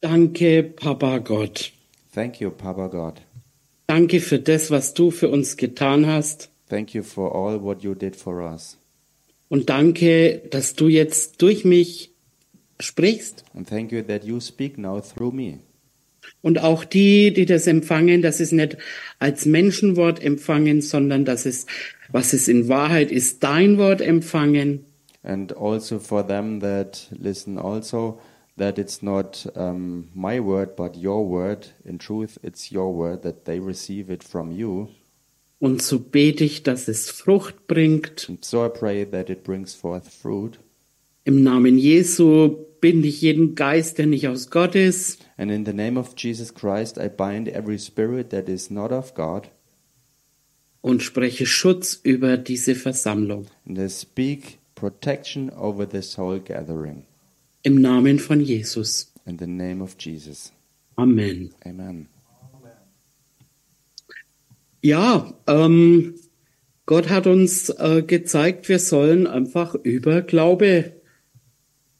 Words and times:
Danke, 0.00 0.62
Papa 0.62 1.18
Gott. 1.18 1.72
Thank 2.14 2.40
you, 2.40 2.50
Papa 2.50 2.88
God. 2.88 3.20
Danke 3.86 4.20
für 4.20 4.38
das, 4.38 4.70
was 4.70 4.94
du 4.94 5.10
für 5.10 5.28
uns 5.28 5.56
getan 5.56 6.06
hast. 6.06 6.50
Thank 6.68 6.94
you 6.94 7.02
for 7.02 7.34
all 7.34 7.62
what 7.62 7.82
you 7.82 7.94
did 7.94 8.16
for 8.16 8.40
us. 8.40 8.78
Und 9.48 9.68
danke, 9.68 10.42
dass 10.50 10.74
du 10.74 10.88
jetzt 10.88 11.42
durch 11.42 11.64
mich 11.64 12.12
sprichst. 12.78 13.44
And 13.52 13.68
thank 13.68 13.92
you 13.92 14.00
that 14.02 14.24
you 14.24 14.40
speak 14.40 14.78
now 14.78 15.00
through 15.00 15.34
me. 15.34 15.58
Und 16.40 16.60
auch 16.62 16.84
die, 16.84 17.32
die 17.32 17.44
das 17.44 17.66
empfangen, 17.66 18.22
dass 18.22 18.40
es 18.40 18.52
nicht 18.52 18.78
als 19.18 19.44
Menschenwort 19.44 20.22
empfangen, 20.22 20.80
sondern 20.80 21.24
dass 21.24 21.44
es, 21.44 21.66
was 22.10 22.32
es 22.32 22.48
in 22.48 22.68
Wahrheit 22.68 23.10
ist, 23.10 23.42
dein 23.42 23.76
Wort 23.76 24.00
empfangen. 24.00 24.86
And 25.22 25.54
also 25.54 25.98
for 25.98 26.26
them 26.26 26.60
that 26.60 27.08
listen 27.10 27.58
also, 27.58 28.18
that 28.60 28.78
it's 28.78 29.02
not 29.02 29.46
um, 29.56 30.08
my 30.14 30.38
word, 30.38 30.76
but 30.76 30.96
your 30.96 31.26
word. 31.26 31.66
In 31.84 31.98
truth, 31.98 32.38
it's 32.42 32.70
your 32.70 32.92
word, 32.94 33.22
that 33.22 33.44
they 33.46 33.58
receive 33.58 34.10
it 34.10 34.22
from 34.22 34.52
you. 34.52 34.88
Und 35.58 35.82
so 35.82 35.98
bete 35.98 36.44
ich, 36.44 36.62
dass 36.62 36.88
es 36.88 37.10
Frucht 37.10 37.66
bringt. 37.66 38.26
And 38.28 38.44
so 38.44 38.64
I 38.64 38.68
pray 38.68 39.04
that 39.04 39.28
it 39.28 39.42
brings 39.44 39.74
forth 39.74 40.08
fruit. 40.08 40.58
Im 41.24 41.42
Namen 41.42 41.76
Jesu 41.76 42.56
binde 42.80 43.08
ich 43.08 43.20
jeden 43.20 43.54
Geist, 43.54 43.98
der 43.98 44.06
nicht 44.06 44.26
aus 44.26 44.48
Gott 44.48 44.74
ist. 44.74 45.20
And 45.36 45.50
in 45.50 45.66
the 45.66 45.72
name 45.74 45.98
of 45.98 46.14
Jesus 46.16 46.54
Christ, 46.54 46.96
I 46.96 47.08
bind 47.08 47.48
every 47.48 47.78
spirit 47.78 48.30
that 48.30 48.48
is 48.48 48.70
not 48.70 48.90
of 48.90 49.14
God, 49.14 49.50
und 50.80 51.02
spreche 51.02 51.44
Schutz 51.44 52.00
über 52.02 52.38
diese 52.38 52.74
Versammlung. 52.74 53.44
and 53.66 53.78
I 53.78 53.88
speak 53.90 54.60
protection 54.74 55.50
over 55.50 55.86
this 55.86 56.16
whole 56.16 56.40
gathering. 56.40 57.04
Im 57.62 57.80
Namen 57.80 58.18
von 58.18 58.40
Jesus. 58.40 59.12
In 59.26 59.38
the 59.38 59.46
name 59.46 59.82
of 59.82 59.96
Jesus. 59.98 60.52
Amen. 60.96 61.50
Amen. 61.64 62.08
Ja, 64.82 65.34
ähm, 65.46 66.14
Gott 66.86 67.10
hat 67.10 67.26
uns 67.26 67.68
äh, 67.68 68.02
gezeigt, 68.02 68.68
wir 68.68 68.78
sollen 68.78 69.26
einfach 69.26 69.74
über 69.74 70.22
Glaube 70.22 70.92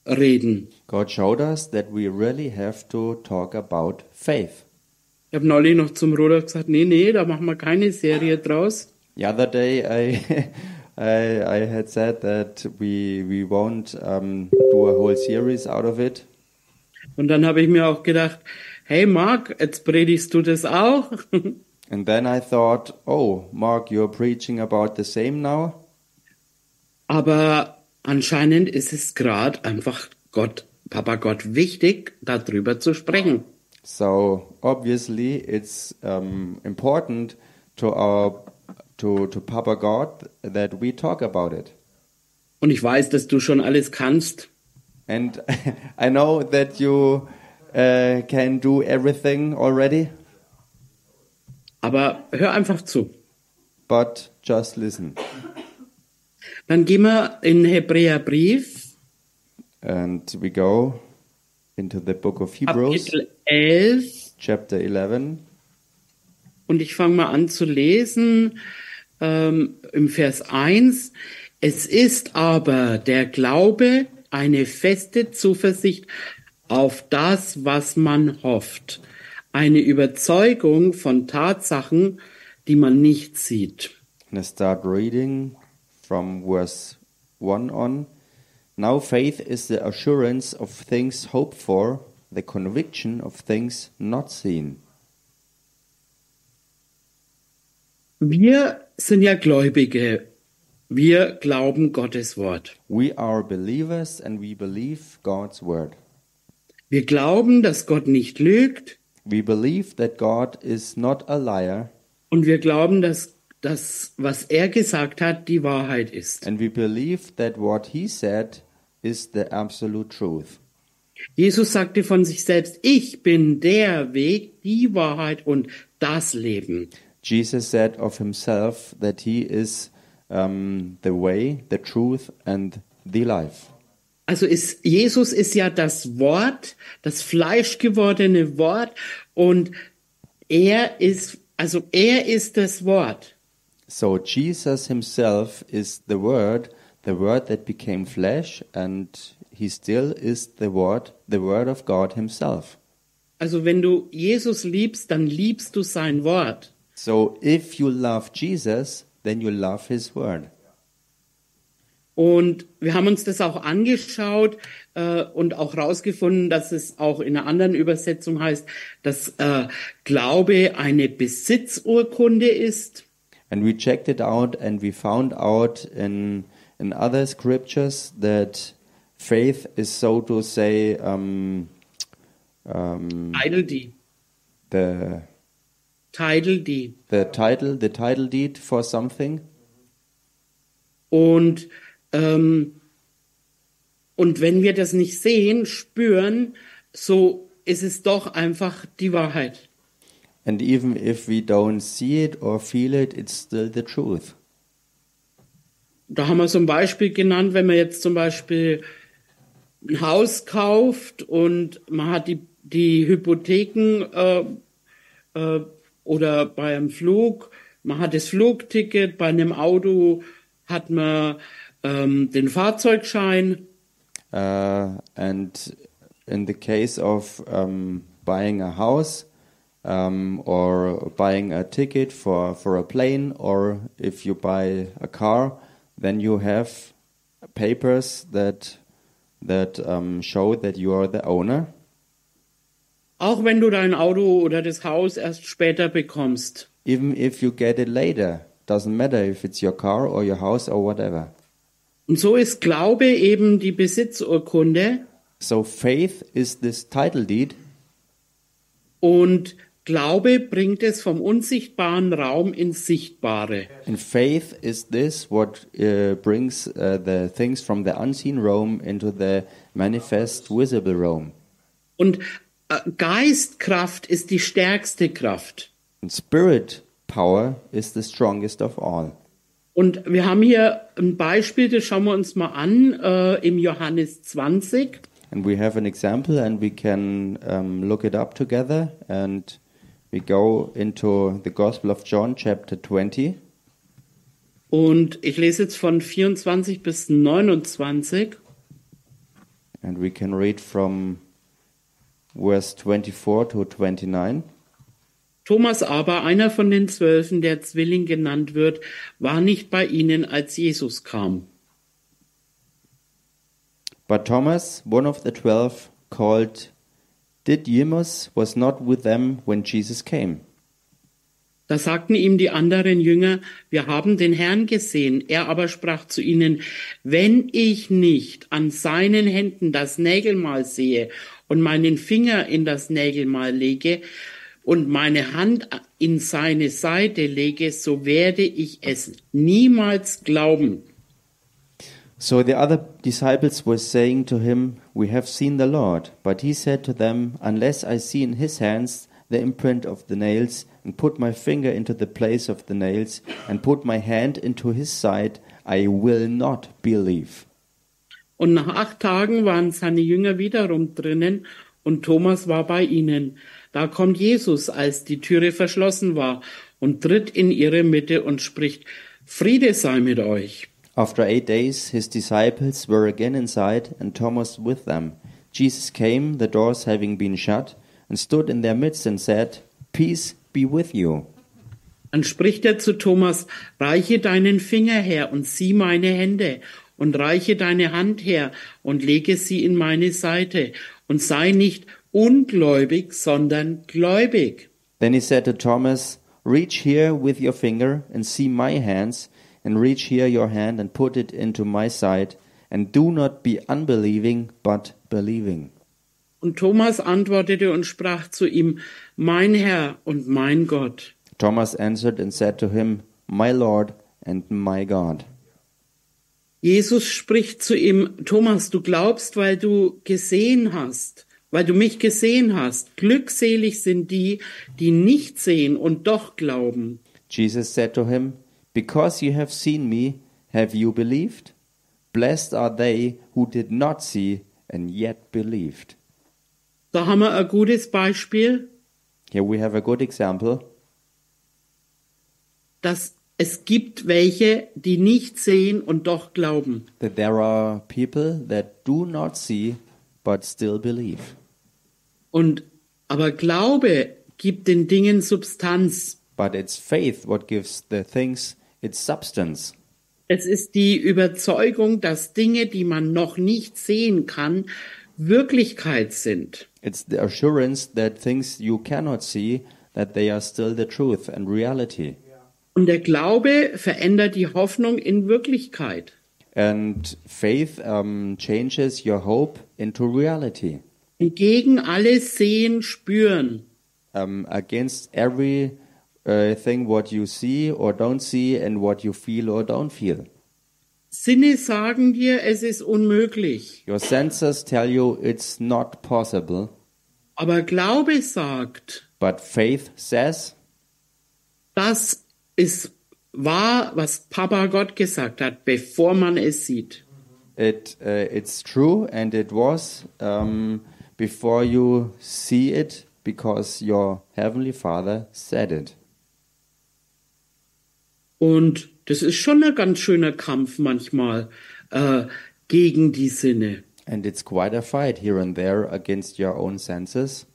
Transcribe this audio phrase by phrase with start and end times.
[0.07, 0.69] reden.
[0.87, 4.65] God showed us that we really have to talk about faith.
[5.31, 8.93] Ich habe neulich noch zum Rudolf gesagt, nee, nee, da machen wir keine Serie draus.
[9.17, 10.19] The other day, I,
[11.01, 15.99] I, I had said that we we won't um, do a whole series out of
[15.99, 16.27] it,
[17.17, 18.39] Und dann habe ich mir auch gedacht,
[18.85, 21.11] hey Marc, jetzt predigst du das auch?
[21.91, 25.87] and then I thought, oh, Mark, you're preaching about the same now.
[27.09, 33.45] Aber anscheinend ist es gerade einfach Gott, Papa Gott wichtig, darüber zu sprechen.
[33.83, 37.37] So obviously, it's um, important
[37.77, 38.45] to our
[39.01, 41.73] to to Papa God that we talk about it.
[42.61, 44.49] Und ich weiß, dass du schon alles kannst.
[45.07, 45.43] And
[46.01, 47.27] I know that you
[47.75, 50.09] uh, can do everything already,
[51.81, 53.11] Aber hör einfach zu.
[53.89, 55.15] but just listen.
[56.67, 58.95] Dann gehen wir in Hebräerbrief,
[59.83, 61.01] And we go
[61.77, 64.35] into the book of Hebrews, Kapitel 11.
[64.39, 65.39] chapter 11.
[66.67, 68.59] Und ich fange mal an zu lesen
[69.21, 71.13] ähm, im Vers 1.
[71.61, 76.07] Es ist aber der Glaube eine feste Zuversicht
[76.69, 79.01] auf das, was man hofft.
[79.53, 82.21] Eine Überzeugung von Tatsachen,
[82.69, 83.91] die man nicht sieht.
[84.33, 85.57] I start reading
[86.03, 86.97] from verse
[87.41, 88.07] 1 on.
[88.77, 94.83] Now faith is the assurance of things hoped for, the conviction of things not seen.
[98.21, 100.27] Wir sind ja Gläubige.
[100.91, 102.77] Wir glauben Gottes Wort.
[102.89, 105.93] We are believers and we believe God's word.
[106.91, 108.99] Wir glauben, dass Gott nicht lügt.
[109.25, 111.91] We believe that God is not a liar,
[112.31, 116.47] Und wir glauben, dass das, was er gesagt hat, die Wahrheit ist.
[116.47, 118.63] and we believe that what he said
[119.03, 120.61] is the absolute truth.
[121.37, 126.89] Jesus sagte von sich selbst, ich bin der Weg, die Wahrheit und das Leben.
[127.23, 129.91] Jesus said of himself that he is
[130.31, 133.71] um, the way, the truth, and the life.
[134.27, 138.95] Also ist, Jesus ist ja das Wort, das fleischgewordene Wort
[139.35, 139.73] und
[140.49, 143.35] er ist, also er ist das Wort.
[143.89, 146.71] So Jesus himself is the Word,
[147.05, 149.09] the Word that became flesh, and
[149.51, 152.79] he still is the Word, the Word of God himself.
[153.41, 156.73] Also wenn du Jesus liebst, dann liebst du sein Wort.
[157.03, 160.51] So if you love Jesus, then you love his Word.
[162.15, 164.59] Und wir haben uns das auch angeschaut
[164.93, 168.67] äh, und auch rausgefunden, dass es auch in einer anderen Übersetzung heißt,
[169.03, 169.69] dass äh,
[170.05, 173.07] Glaube eine Besitzurkunde ist.
[173.49, 176.45] And we checked it out and we found out in,
[176.79, 178.75] in other scriptures that
[179.17, 181.71] faith is so to say um,
[182.67, 183.95] um, Title Deed.
[184.71, 185.23] the,
[186.13, 186.95] Title Deed.
[187.11, 189.41] the title, the title deed for something.
[191.09, 191.69] Und,
[192.13, 192.81] ähm,
[194.17, 196.55] und wenn wir das nicht sehen, spüren,
[196.93, 199.69] so ist es doch einfach die Wahrheit.
[200.45, 204.35] And even if we don't see it or feel it, it's still the truth.
[206.09, 208.83] Da haben wir so ein Beispiel genannt, wenn man jetzt zum Beispiel
[209.89, 214.45] ein Haus kauft und man hat die, die Hypotheken äh,
[215.35, 215.61] äh,
[216.11, 217.51] oder bei einem Flug,
[217.85, 220.23] man hat das Flugticket, bei einem Auto
[220.67, 221.37] hat man
[221.85, 223.67] ähm, den Fahrzeugschein
[224.33, 225.75] Uh, and
[226.29, 229.25] in the case of um, buying a house
[229.85, 235.59] um, or buying a ticket for, for a plane, or if you buy a car,
[235.99, 236.93] then you have
[237.57, 238.79] papers that
[239.43, 241.67] that um, show that you are the owner.
[243.21, 246.71] Auch wenn du dein Auto oder das Haus erst später bekommst.
[246.87, 250.69] Even if you get it later, doesn't matter if it's your car or your house
[250.69, 251.33] or whatever.
[252.09, 255.01] Und so ist Glaube eben die Besitzurkunde
[255.39, 257.55] So faith is this title deed,
[259.01, 259.57] und
[259.87, 263.67] Glaube bringt es vom unsichtbaren Raum ins Sichtbare.
[263.87, 269.11] and faith is this what uh, brings uh, the things from the unseen realm into
[269.11, 269.43] the
[269.75, 271.33] manifest visible realm.
[271.97, 272.19] Und
[272.97, 275.73] Geistkraft ist die stärkste Kraft.
[276.03, 279.13] And spirit power is the strongest of all.
[279.75, 284.23] Und wir haben hier ein Beispiel, das schauen wir uns mal an, äh, im Johannes
[284.23, 285.01] 20.
[285.33, 288.93] And we have an example, and we can um, look it up together.
[289.09, 289.61] And
[290.11, 293.37] we go into the Gospel of John, chapter 20.
[294.71, 298.37] Und ich lese jetzt von 24 bis 29.
[299.83, 301.19] And we can read from
[302.35, 304.45] verse 24 to 29.
[305.45, 308.81] Thomas aber, einer von den Zwölfen, der Zwilling genannt wird,
[309.19, 311.47] war nicht bei ihnen, als Jesus kam.
[314.07, 316.73] But Thomas, one of the twelve, called
[317.47, 320.41] Didymus, was not with them when Jesus came.
[321.69, 325.23] Da sagten ihm die anderen Jünger, wir haben den Herrn gesehen.
[325.29, 326.63] Er aber sprach zu ihnen,
[327.05, 331.11] wenn ich nicht an seinen Händen das Nägelmal sehe
[331.51, 334.03] und meinen Finger in das Nägelmal lege
[334.63, 335.69] und meine Hand
[335.99, 340.85] in seine Seite lege, so werde ich es niemals glauben.
[342.19, 346.13] So the other disciples were saying to him, We have seen the Lord.
[346.23, 350.17] But he said to them, Unless I see in his hands the imprint of the
[350.17, 354.39] nails, and put my finger into the place of the nails, and put my hand
[354.39, 357.47] into his side, I will not believe.
[358.41, 361.45] Und nach acht Tagen waren seine Jünger wiederum drinnen
[361.83, 363.37] und Thomas war bei ihnen.
[363.73, 366.41] Da kommt Jesus, als die Türe verschlossen war,
[366.79, 368.87] und tritt in ihre Mitte und spricht,
[369.27, 370.69] Friede sei mit euch.
[370.95, 375.13] After eight days, his disciples were again inside, and Thomas with them.
[375.53, 377.77] Jesus came, the doors having been shut,
[378.09, 379.59] and stood in their midst and said,
[379.93, 381.27] Peace be with you.
[382.11, 383.47] Dann spricht er zu Thomas,
[383.79, 386.61] reiche deinen Finger her und sieh meine Hände
[387.01, 390.73] und reiche deine Hand her und lege sie in meine Seite
[391.09, 394.69] und sei nicht ungläubig, sondern gläubig.
[395.01, 399.31] Then he said to Thomas, Reach here with your finger and see my hands,
[399.65, 402.37] and reach here your hand and put it into my side,
[402.71, 405.71] and do not be unbelieving, but believing.
[406.41, 408.79] Und Thomas antwortete und sprach zu ihm,
[409.17, 411.15] mein Herr und mein Gott.
[411.39, 413.95] Thomas answered and said to him, My Lord
[414.27, 415.25] and my God.
[416.61, 422.55] Jesus spricht zu ihm, Thomas, du glaubst, weil du gesehen hast, weil du mich gesehen
[422.55, 422.97] hast.
[422.97, 424.41] Glückselig sind die,
[424.79, 427.01] die nicht sehen und doch glauben.
[427.31, 428.35] Jesus said to him,
[428.75, 430.21] Because you have seen me,
[430.53, 431.55] have you believed?
[432.13, 435.97] Blessed are they who did not see and yet believed.
[436.93, 438.69] Da haben wir ein gutes Beispiel,
[439.33, 440.61] Here we have a good example
[442.81, 446.85] dass es gibt welche, die nicht sehen und doch glauben.
[446.99, 449.77] that there are people that do not see
[450.23, 451.23] but still believe.
[452.31, 452.65] Und
[453.09, 456.21] aber Glaube gibt den Dingen Substanz.
[456.37, 459.73] But it's faith what gives the things its substance.
[460.29, 464.67] Es ist die Überzeugung, dass Dinge, die man noch nicht sehen kann,
[465.17, 466.69] Wirklichkeit sind.
[466.83, 469.63] It's the assurance that things you cannot see
[469.95, 472.17] that they are still the truth and reality.
[472.75, 476.13] Und der Glaube verändert die Hoffnung in Wirklichkeit.
[476.55, 480.81] And faith um, changes your hope into reality.
[481.19, 483.67] Gegen alles Sehen, Spüren.
[484.13, 485.79] um, against every
[486.27, 490.25] uh, thing what you see or don't see and what you feel or don't feel.
[491.11, 493.85] Sinne sagen dir, es ist unmöglich.
[493.87, 496.69] Your senses tell you it's not possible,
[497.37, 500.55] Aber Glaube sagt, but faith says
[501.75, 502.25] das
[502.61, 502.93] ist
[503.33, 507.05] wahr, was Papa Gott gesagt hat, bevor man es sieht.
[507.61, 510.81] it uh, it's true and it was um,
[511.17, 515.95] before you see it because your heavenly Father said it.
[518.39, 521.51] Und das ist schon ein ganz schöner Kampf manchmal
[521.91, 522.25] äh,
[522.69, 523.85] gegen die Sinne.
[524.07, 527.47] And it's quite a fight here and there against your own senses.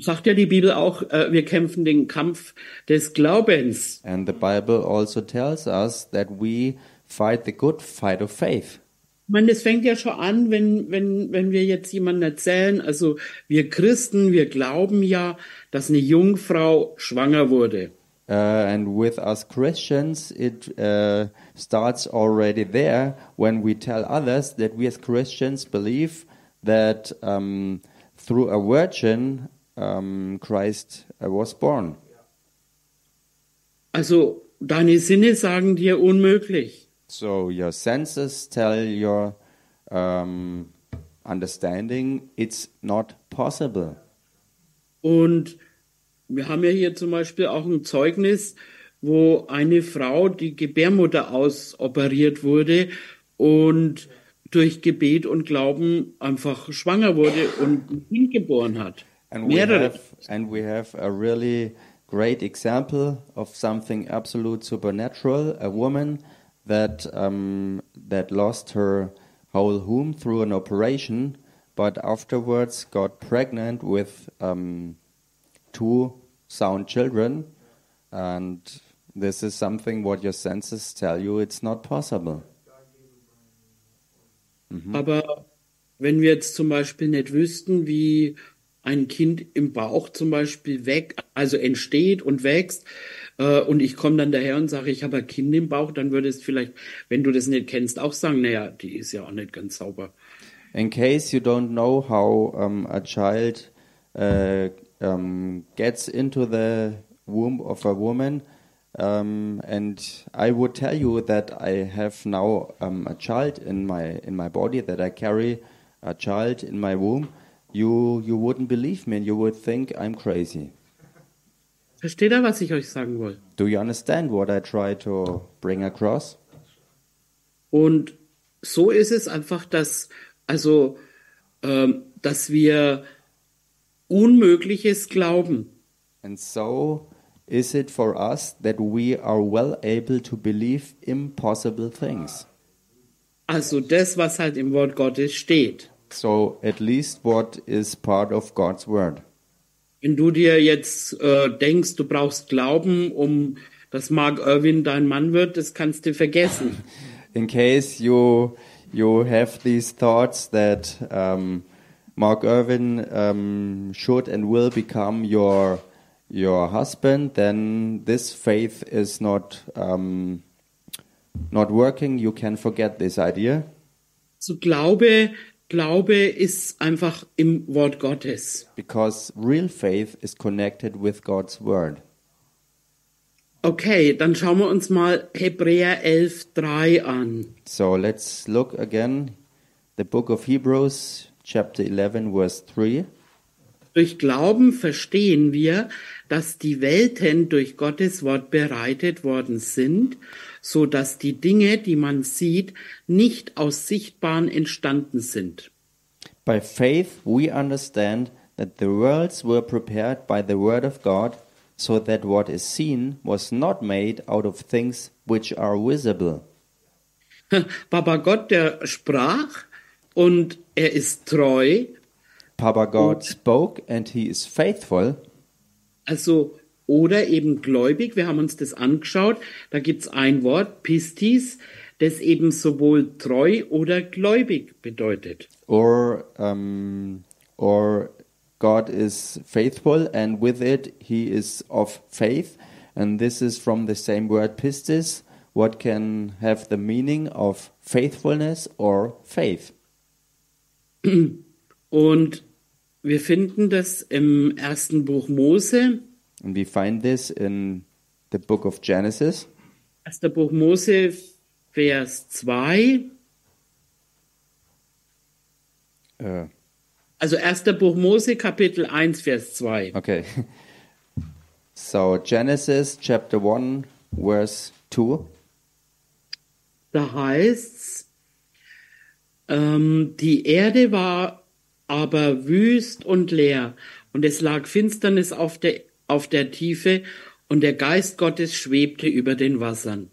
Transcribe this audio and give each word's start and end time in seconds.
Sagt 0.00 0.26
ja 0.26 0.34
die 0.34 0.46
Bibel 0.46 0.72
auch, 0.72 1.02
äh, 1.10 1.32
wir 1.32 1.44
kämpfen 1.44 1.84
den 1.84 2.08
Kampf 2.08 2.54
des 2.88 3.12
Glaubens. 3.12 4.00
And 4.04 4.26
the 4.26 4.32
Bible 4.32 4.84
also 4.84 5.20
tells 5.20 5.66
us 5.66 6.08
that 6.10 6.28
we 6.40 6.74
fight 7.06 7.44
the 7.44 7.52
good 7.52 7.82
fight 7.82 8.22
of 8.22 8.30
faith. 8.30 8.80
Ich 9.26 9.32
meine, 9.32 9.46
das 9.46 9.62
fängt 9.62 9.84
ja 9.84 9.94
schon 9.94 10.12
an, 10.12 10.50
wenn, 10.50 10.90
wenn, 10.90 11.32
wenn 11.32 11.52
wir 11.52 11.64
jetzt 11.64 11.92
jemandem 11.92 12.30
erzählen, 12.30 12.80
also 12.80 13.16
wir 13.46 13.70
Christen, 13.70 14.32
wir 14.32 14.46
glauben 14.46 15.04
ja, 15.04 15.36
dass 15.70 15.88
eine 15.88 15.98
Jungfrau 15.98 16.94
schwanger 16.96 17.48
wurde. 17.48 17.92
Uh, 18.28 18.34
and 18.34 18.88
with 18.88 19.18
us 19.18 19.46
Christians, 19.46 20.30
it 20.30 20.72
uh, 20.78 21.26
starts 21.56 22.06
already 22.08 22.64
there 22.64 23.16
when 23.36 23.64
we 23.64 23.74
tell 23.74 24.04
others 24.04 24.54
that 24.56 24.76
we 24.76 24.86
as 24.86 25.00
Christians 25.00 25.64
believe 25.64 26.26
that 26.64 27.12
um, 27.22 27.82
through 28.16 28.48
a 28.48 28.58
virgin 28.58 29.48
um, 29.80 30.38
Christ 30.40 31.06
uh, 31.20 31.26
was 31.26 31.58
born. 31.58 31.96
Also 33.92 34.42
deine 34.60 34.98
Sinne 34.98 35.34
sagen 35.34 35.76
dir 35.76 36.00
unmöglich. 36.00 36.88
So 37.08 37.50
your 37.50 37.72
senses 37.72 38.48
tell 38.48 38.86
your 38.86 39.34
um, 39.90 40.68
understanding 41.24 42.30
it's 42.36 42.70
not 42.82 43.16
possible. 43.30 43.96
Und 45.00 45.56
wir 46.28 46.48
haben 46.48 46.62
ja 46.62 46.70
hier 46.70 46.94
zum 46.94 47.10
Beispiel 47.10 47.46
auch 47.46 47.64
ein 47.64 47.84
Zeugnis, 47.84 48.54
wo 49.00 49.46
eine 49.48 49.82
Frau 49.82 50.28
die 50.28 50.54
Gebärmutter 50.54 51.32
ausoperiert 51.32 52.44
wurde 52.44 52.90
und 53.38 54.08
durch 54.50 54.82
Gebet 54.82 55.26
und 55.26 55.44
Glauben 55.44 56.14
einfach 56.18 56.70
schwanger 56.72 57.16
wurde 57.16 57.48
und 57.60 57.90
ein 57.90 58.08
Kind 58.08 58.32
geboren 58.32 58.78
hat. 58.78 59.06
And 59.32 59.46
we 59.46 59.56
have 59.56 60.00
and 60.28 60.48
we 60.48 60.62
have 60.62 60.94
a 60.98 61.10
really 61.10 61.76
great 62.08 62.42
example 62.42 63.22
of 63.36 63.54
something 63.54 64.08
absolute 64.08 64.64
supernatural. 64.64 65.56
A 65.60 65.70
woman 65.70 66.18
that 66.66 67.06
um, 67.14 67.82
that 67.94 68.32
lost 68.32 68.70
her 68.70 69.12
whole 69.52 69.78
womb 69.78 70.14
through 70.14 70.42
an 70.42 70.52
operation, 70.52 71.36
but 71.76 71.96
afterwards 72.04 72.84
got 72.84 73.20
pregnant 73.20 73.82
with 73.82 74.28
um, 74.40 74.96
two 75.72 76.20
sound 76.48 76.88
children, 76.88 77.46
and 78.10 78.80
this 79.14 79.42
is 79.42 79.54
something 79.54 80.02
what 80.02 80.24
your 80.24 80.32
senses 80.32 80.92
tell 80.92 81.18
you 81.18 81.38
it's 81.38 81.62
not 81.62 81.82
possible. 81.82 82.42
Aber 84.92 85.46
wenn 85.98 86.20
wir 86.20 86.34
jetzt 86.34 86.54
zum 86.54 86.68
Beispiel 86.68 87.08
nicht 87.08 87.32
wüssten, 87.32 87.86
wie 87.88 88.36
ein 88.82 89.08
Kind 89.08 89.44
im 89.54 89.72
Bauch 89.72 90.08
zum 90.08 90.30
Beispiel 90.30 90.86
weg, 90.86 91.16
also 91.34 91.56
entsteht 91.56 92.22
und 92.22 92.42
wächst, 92.42 92.84
äh, 93.38 93.60
und 93.60 93.80
ich 93.80 93.96
komme 93.96 94.16
dann 94.16 94.32
daher 94.32 94.56
und 94.56 94.68
sage, 94.68 94.90
ich 94.90 95.02
habe 95.02 95.18
ein 95.18 95.26
Kind 95.26 95.54
im 95.54 95.68
Bauch, 95.68 95.92
dann 95.92 96.12
würdest 96.12 96.44
vielleicht, 96.44 96.72
wenn 97.08 97.24
du 97.24 97.32
das 97.32 97.46
nicht 97.46 97.68
kennst, 97.68 97.98
auch 97.98 98.12
sagen, 98.12 98.42
naja, 98.42 98.68
die 98.68 98.96
ist 98.96 99.12
ja 99.12 99.24
auch 99.24 99.32
nicht 99.32 99.52
ganz 99.52 99.78
sauber. 99.78 100.12
In 100.72 100.90
case 100.90 101.36
you 101.36 101.42
don't 101.42 101.70
know 101.70 102.04
how 102.08 102.54
um, 102.54 102.86
a 102.86 103.00
child 103.00 103.72
uh, 104.14 104.68
um, 105.00 105.64
gets 105.74 106.06
into 106.06 106.46
the 106.46 106.92
womb 107.26 107.60
of 107.60 107.84
a 107.84 107.92
woman, 107.92 108.42
um, 108.96 109.60
and 109.66 110.00
I 110.32 110.52
would 110.52 110.74
tell 110.74 110.94
you 110.94 111.20
that 111.22 111.60
I 111.60 111.84
have 111.84 112.24
now 112.24 112.74
a 112.80 113.14
child 113.18 113.58
in 113.58 113.84
my 113.84 114.20
in 114.22 114.36
my 114.36 114.48
body, 114.48 114.80
that 114.80 115.00
I 115.00 115.10
carry 115.10 115.60
a 116.02 116.14
child 116.14 116.62
in 116.62 116.78
my 116.78 116.94
womb, 116.94 117.28
you 117.72 118.22
you 118.24 118.36
wouldn't 118.36 118.68
believe 118.68 119.06
me, 119.06 119.16
and 119.16 119.26
you 119.26 119.36
would 119.36 119.54
think 119.54 119.92
I'm 119.96 120.14
crazy. 120.14 120.72
Versteht 122.00 122.32
ihr, 122.32 122.42
was 122.42 122.60
ich 122.62 122.72
euch 122.72 122.88
sagen 122.88 123.20
will? 123.20 123.38
Do 123.56 123.66
you 123.66 123.78
understand 123.78 124.30
what 124.30 124.48
I 124.48 124.60
try 124.60 124.94
to 125.04 125.48
bring 125.60 125.84
across? 125.84 126.38
Und 127.70 128.14
so 128.62 128.90
ist 128.90 129.12
es 129.12 129.28
einfach, 129.28 129.64
dass, 129.64 130.08
also, 130.46 130.96
ähm, 131.62 132.04
dass 132.22 132.50
wir 132.50 133.04
Unmögliches 134.08 135.08
glauben. 135.08 135.70
And 136.22 136.38
so 136.38 137.08
is 137.46 137.74
it 137.74 137.90
for 137.90 138.16
us 138.16 138.56
that 138.62 138.78
we 138.78 139.16
are 139.16 139.40
well 139.40 139.78
able 139.84 140.20
to 140.20 140.36
believe 140.36 140.94
impossible 141.02 141.90
things. 141.90 142.46
Also 143.46 143.80
das, 143.80 144.16
was 144.16 144.38
halt 144.38 144.56
im 144.56 144.72
Wort 144.72 144.96
Gottes 144.96 145.34
steht. 145.34 145.90
So 146.12 146.58
at 146.62 146.80
least 146.80 147.20
what 147.22 147.62
is 147.66 147.96
part 147.96 148.32
of 148.32 148.54
God's 148.54 148.86
word. 148.86 149.22
Wenn 150.00 150.16
du 150.16 150.30
dir 150.30 150.62
jetzt 150.62 151.20
äh, 151.20 151.50
denkst, 151.50 151.96
du 151.96 152.04
brauchst 152.04 152.48
Glauben, 152.48 153.12
um 153.12 153.56
dass 153.90 154.08
Mark 154.08 154.38
Irwin 154.38 154.84
dein 154.84 155.06
Mann 155.06 155.32
wird, 155.32 155.56
das 155.56 155.74
kannst 155.74 156.06
du 156.06 156.14
vergessen. 156.14 156.76
In 157.34 157.46
case 157.46 158.02
you 158.02 158.56
you 158.92 159.24
have 159.24 159.58
these 159.62 159.92
thoughts 159.92 160.50
that 160.50 160.96
um, 161.10 161.62
Mark 162.16 162.44
Irwin 162.44 163.04
um, 163.12 163.92
should 163.92 164.28
and 164.28 164.48
will 164.48 164.70
become 164.70 165.24
your 165.24 165.80
your 166.28 166.68
husband, 166.72 167.34
then 167.34 168.04
this 168.04 168.32
faith 168.32 168.82
is 168.90 169.20
not 169.20 169.62
um, 169.74 170.42
not 171.50 171.70
working. 171.70 172.18
You 172.18 172.32
can 172.32 172.56
forget 172.56 172.98
this 172.98 173.18
idea. 173.18 173.64
So 174.38 174.56
Glaube, 174.56 175.30
Glaube 175.70 176.16
ist 176.16 176.82
einfach 176.82 177.24
im 177.36 177.64
Wort 177.68 178.00
Gottes. 178.00 178.66
because 178.76 179.32
real 179.36 179.68
faith 179.68 180.18
is 180.20 180.36
connected 180.36 181.00
with 181.00 181.22
God's 181.22 181.60
word. 181.60 182.02
Okay, 183.62 184.16
dann 184.16 184.34
schauen 184.34 184.58
wir 184.58 184.68
uns 184.68 184.90
mal 184.90 185.28
Hebräer 185.32 186.04
11.3 186.04 187.02
an. 187.02 187.46
So 187.66 187.96
let's 187.96 188.48
look 188.48 188.78
again 188.78 189.30
the 189.96 190.04
book 190.04 190.28
of 190.28 190.46
Hebrews 190.46 191.30
chapter 191.44 191.84
11 191.84 192.32
verse 192.32 192.64
3. 192.74 193.04
Durch 193.94 194.18
Glauben 194.18 194.72
verstehen 194.72 195.52
wir, 195.52 195.88
dass 196.28 196.58
die 196.58 196.80
Welten 196.80 197.48
durch 197.48 197.76
Gottes 197.76 198.22
Wort 198.22 198.50
bereitet 198.50 199.24
worden 199.24 199.58
sind, 199.58 200.16
so 200.60 200.86
dass 200.86 201.18
die 201.18 201.40
Dinge, 201.40 201.78
die 201.78 201.96
man 201.96 202.22
sieht, 202.22 202.74
nicht 203.06 203.56
aus 203.56 203.86
Sichtbaren 203.86 204.48
entstanden 204.48 205.20
sind. 205.20 205.70
By 206.44 206.60
faith 206.60 207.20
we 207.24 207.52
understand 207.52 208.30
that 208.56 208.78
the 208.78 208.88
worlds 208.88 209.44
were 209.44 209.62
prepared 209.62 210.26
by 210.26 210.42
the 210.46 210.58
word 210.58 210.84
of 210.84 211.02
God 211.02 211.36
so 211.76 211.98
that 211.98 212.24
what 212.24 212.48
is 212.48 212.62
seen 212.62 213.18
was 213.22 213.52
not 213.52 213.82
made 213.82 214.22
out 214.28 214.44
of 214.44 214.60
things 214.60 215.10
which 215.26 215.56
are 215.56 215.76
visible. 215.76 216.42
Papa 217.90 218.18
Gott, 218.18 218.50
der 218.50 218.86
sprach 218.86 219.64
und 220.14 220.58
er 220.74 220.92
ist 220.92 221.26
treu, 221.26 221.86
Papa 222.56 222.84
God 222.84 223.24
spoke 223.24 223.82
and 223.88 224.08
he 224.10 224.28
is 224.28 224.44
faithful. 224.44 225.16
also 226.10 226.58
oder 226.90 227.28
eben 227.28 227.62
gläubig. 227.62 228.16
Wir 228.16 228.26
haben 228.26 228.40
uns 228.40 228.56
das 228.56 228.74
angeschaut. 228.74 229.36
Da 229.70 229.78
gibt's 229.78 230.08
ein 230.08 230.42
Wort, 230.42 230.82
Pistis, 230.82 231.58
das 231.98 232.18
eben 232.18 232.50
sowohl 232.50 233.16
treu 233.16 233.62
oder 233.70 234.02
gläubig 234.02 234.82
bedeutet. 234.82 235.48
or 235.68 236.24
um, 236.36 237.22
or 237.56 238.10
God 238.58 238.88
is 238.88 239.40
faithful, 239.44 240.08
and 240.12 240.40
with 240.40 240.60
it 240.60 240.92
he 240.98 241.30
is 241.30 241.64
of 241.68 242.02
faith, 242.08 242.58
and 242.96 243.20
this 243.20 243.40
is 243.40 243.56
from 243.56 243.86
the 243.86 243.94
same 243.94 244.28
word 244.28 244.56
pistis, 244.56 245.22
what 245.52 245.78
can 245.78 246.34
have 246.40 246.68
the 246.68 246.76
meaning 246.76 247.28
of 247.28 247.70
faithfulness 247.80 248.68
or 248.76 249.16
faith. 249.22 249.72
Und 251.90 252.44
wir 253.02 253.20
finden 253.20 253.70
das 253.70 254.02
im 254.02 254.56
ersten 254.56 255.04
Buch 255.04 255.28
Mose, 255.28 256.00
And 256.42 256.56
we 256.56 256.64
find 256.64 257.02
this 257.02 257.30
in 257.30 257.84
the 258.30 258.38
book 258.38 258.64
of 258.64 258.80
Genesis, 258.80 259.46
erster 260.06 260.28
Buch 260.28 260.52
Mose, 260.52 261.12
Vers 261.72 262.28
2. 262.28 263.10
uh, 266.22 266.46
Also 267.18 267.36
erster 267.36 267.72
Buch 267.74 267.96
Mose, 267.96 268.36
Kapitel 268.36 268.86
1, 268.86 269.20
Vers 269.20 269.54
2. 269.54 269.92
okay. 269.94 270.24
So 271.74 272.18
Genesis 272.18 272.98
chapter 273.00 273.38
one, 273.38 273.84
verse 274.14 274.70
two. 274.90 275.26
Da 276.92 277.12
heißt's, 277.14 278.10
ähm, 279.48 280.14
die 280.18 280.44
Erde 280.46 280.92
war 280.92 281.42
aber 281.86 282.46
wüst 282.46 283.04
und 283.06 283.30
leer, 283.30 283.74
und 284.12 284.24
es 284.24 284.40
lag 284.42 284.66
Finsternis 284.66 285.32
auf 285.32 285.58
der, 285.58 285.80
auf 286.10 286.28
der 286.28 286.50
Tiefe, 286.50 287.02
und 287.48 287.62
der 287.62 287.74
Geist 287.74 288.16
Gottes 288.16 288.54
schwebte 288.54 289.06
über 289.08 289.34
den 289.34 289.60
Wassern. 289.60 290.10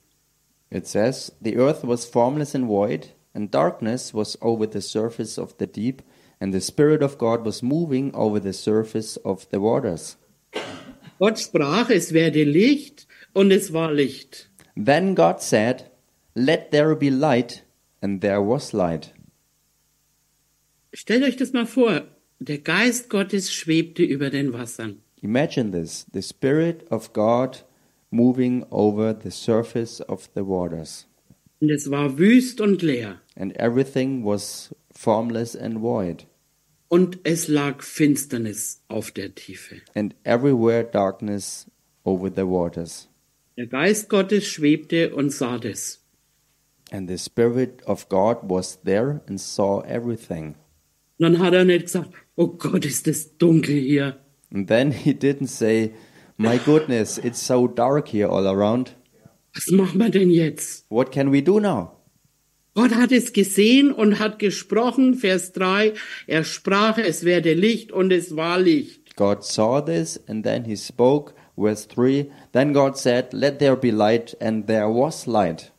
It 0.69 0.87
says, 0.87 1.31
The 1.41 1.57
earth 1.57 1.83
was 1.83 2.05
formless 2.05 2.55
and 2.55 2.67
void, 2.67 3.13
and 3.33 3.53
darkness 3.53 4.13
was 4.13 4.37
over 4.41 4.67
the 4.67 4.81
surface 4.81 5.37
of 5.37 5.55
the 5.59 5.67
deep, 5.67 6.01
and 6.39 6.53
the 6.53 6.61
Spirit 6.61 7.01
of 7.01 7.17
God 7.17 7.45
was 7.45 7.61
moving 7.61 8.13
over 8.13 8.41
the 8.41 8.53
surface 8.53 9.17
of 9.17 9.47
the 9.51 9.59
waters. 9.59 10.17
Gott 11.19 11.39
sprach, 11.39 11.89
es 11.89 12.13
werde 12.13 12.43
Licht 12.43 13.07
und 13.33 13.51
es 13.51 13.71
war 13.71 13.93
Licht. 13.93 14.49
Then 14.75 15.15
God 15.15 15.41
said, 15.41 15.89
Let 16.35 16.71
there 16.71 16.95
be 16.95 17.09
light, 17.09 17.63
and 18.01 18.21
there 18.21 18.41
was 18.41 18.73
light. 18.73 19.13
Stellt 20.93 21.23
euch 21.23 21.37
das 21.37 21.53
mal 21.53 21.65
vor, 21.65 22.07
der 22.39 22.59
Geist 22.59 23.09
Gottes 23.09 23.53
schwebte 23.53 24.03
über 24.03 24.29
den 24.29 24.53
Wassern. 24.53 25.01
Imagine 25.21 25.71
this 25.71 26.05
the 26.13 26.21
Spirit 26.21 26.85
of 26.91 27.11
God 27.13 27.59
moving 28.11 28.65
over 28.71 29.13
the 29.13 29.31
surface 29.31 30.01
of 30.01 30.29
the 30.35 30.41
waters, 30.45 31.07
Und 31.59 31.71
es 31.71 31.89
war 31.89 32.17
wüst 32.17 32.61
und 32.61 32.81
leer. 32.81 33.19
and 33.35 33.55
everything 33.57 34.23
was 34.23 34.73
formless 34.91 35.55
and 35.55 35.81
void, 35.81 36.25
Und 36.89 37.19
es 37.23 37.47
lag 37.47 37.81
Finsternis 37.83 38.81
auf 38.87 39.11
der 39.11 39.33
Tiefe. 39.35 39.81
and 39.95 40.15
everywhere 40.23 40.83
darkness 40.83 41.65
over 42.05 42.29
the 42.29 42.43
waters. 42.47 43.09
Der 43.57 43.65
Geist 43.67 44.07
Gottes 44.09 44.45
schwebte 44.45 45.15
und 45.15 45.31
sah 45.31 45.57
das. 45.57 46.03
And 46.91 47.09
the 47.09 47.17
Spirit 47.17 47.81
of 47.87 48.07
God 48.07 48.37
was 48.43 48.79
there 48.83 49.21
and 49.27 49.41
saw 49.41 49.81
everything. 49.85 50.55
Dann 51.17 51.39
hat 51.39 51.53
er 51.55 51.65
nicht 51.65 51.85
gesagt, 51.85 52.11
oh 52.35 52.47
Gott, 52.49 52.85
ist 52.85 53.07
das 53.07 53.35
dunkel 53.39 53.75
hier. 53.75 54.19
And 54.53 54.67
then 54.67 54.91
he 54.91 55.13
didn't 55.13 55.47
say, 55.49 55.91
My 56.37 56.57
goodness, 56.57 57.17
it's 57.17 57.39
so 57.41 57.67
dark 57.67 58.07
here 58.09 58.27
all 58.27 58.47
around. 58.47 58.95
Was 59.53 59.71
machen 59.71 59.99
wir 59.99 60.09
denn 60.09 60.29
jetzt? 60.29 60.85
What 60.89 61.11
can 61.11 61.31
we 61.31 61.41
do 61.41 61.59
now? 61.59 61.93
Gott 62.75 62.93
hat 62.93 63.11
es 63.11 63.33
gesehen 63.33 63.91
und 63.91 64.19
hat 64.19 64.37
gesprochen, 64.37 65.15
Vers 65.15 65.51
3, 65.53 65.93
er 66.27 66.43
sprach, 66.43 66.99
es 66.99 67.23
werde 67.25 67.53
Licht 67.55 67.91
und 67.91 68.11
es 68.11 68.35
war 68.35 68.59
Licht. 68.59 69.15
God 69.15 69.43
saw 69.43 69.81
this 69.83 70.19
and 70.27 70.43
then 70.45 70.65
he 70.65 70.75
spoke. 70.77 71.33
Verse 71.57 71.87
3 71.87 72.29
Then 72.51 72.73
God 72.73 72.95
said, 72.97 73.33
Let 73.33 73.57
there 73.57 73.75
be 73.75 73.89
light, 73.89 74.37
and 74.39 74.67
there 74.67 74.87
was 74.89 75.25
light. 75.25 75.71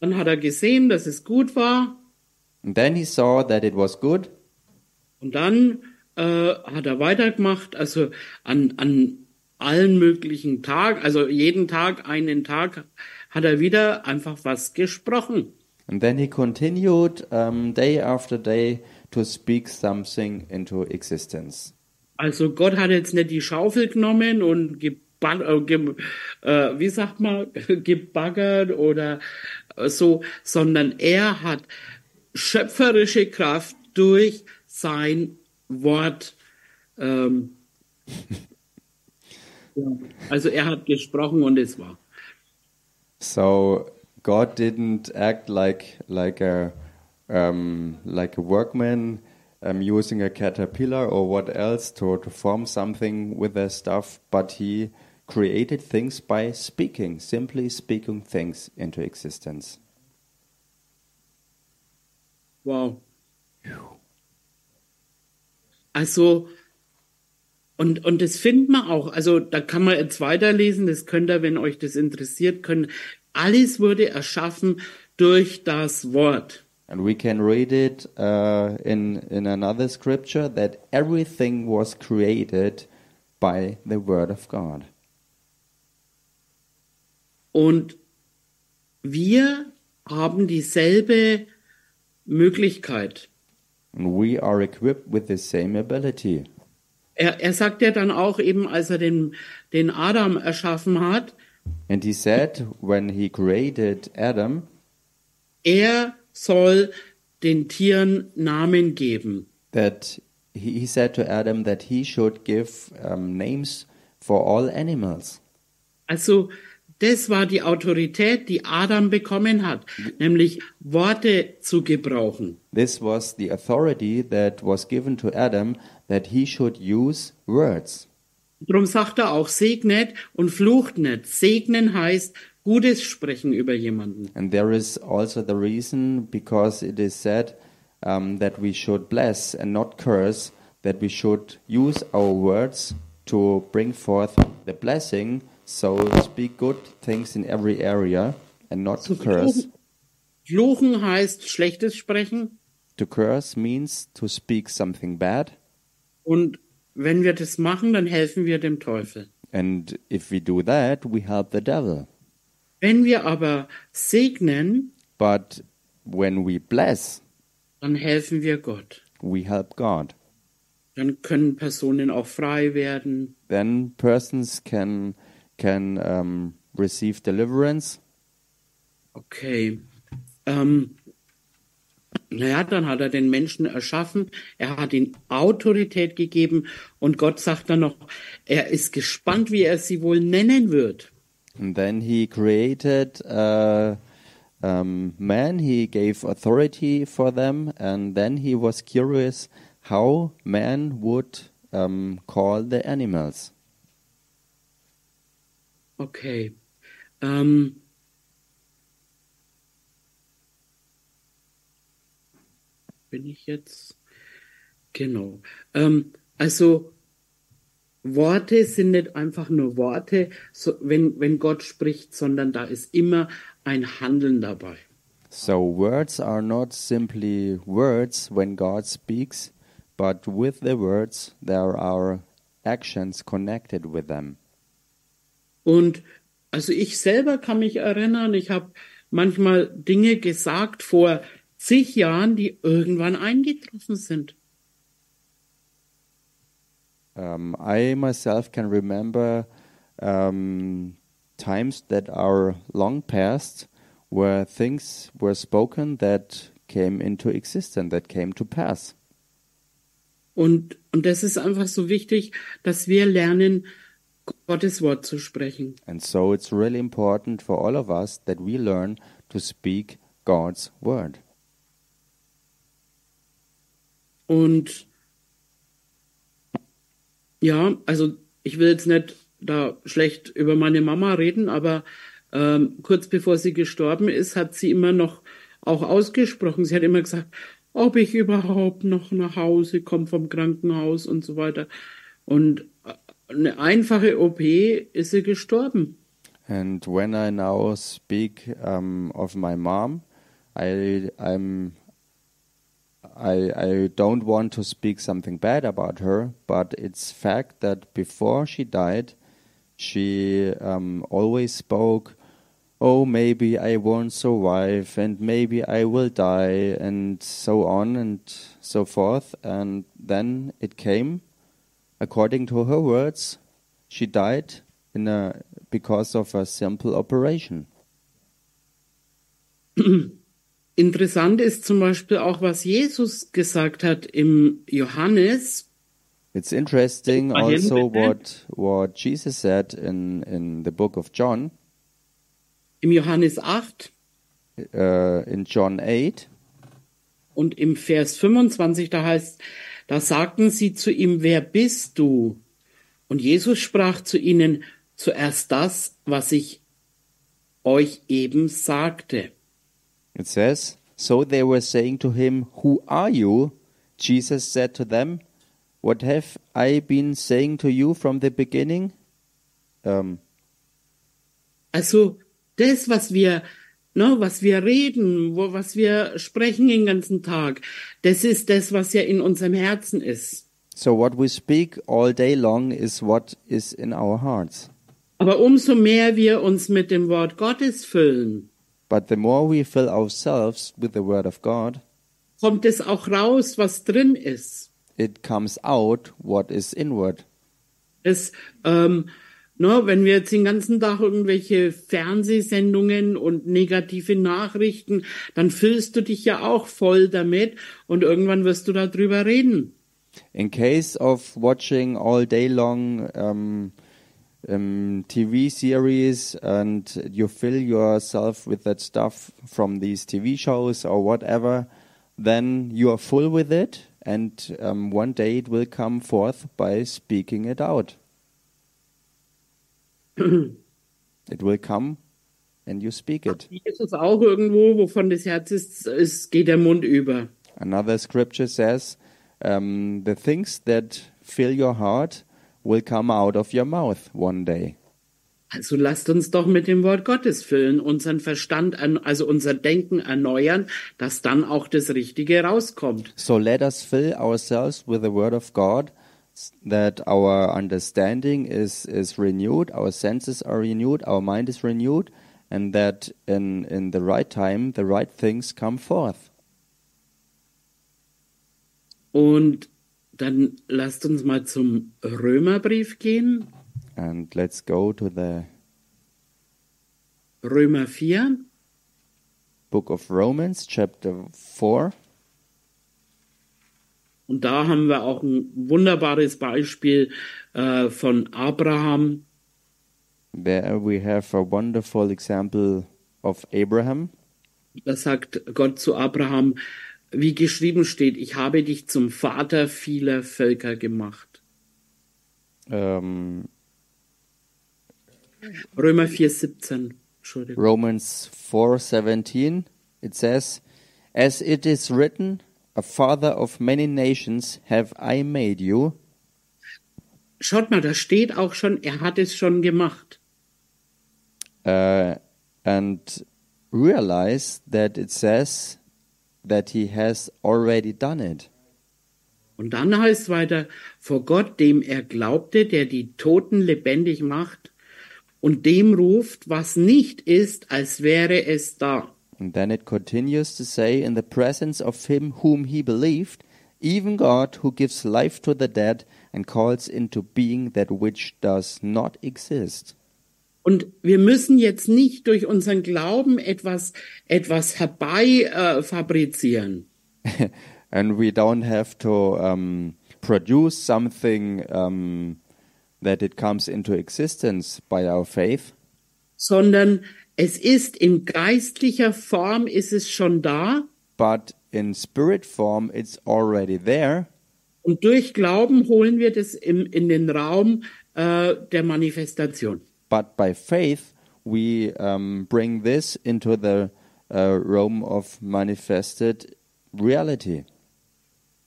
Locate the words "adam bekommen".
118.64-119.66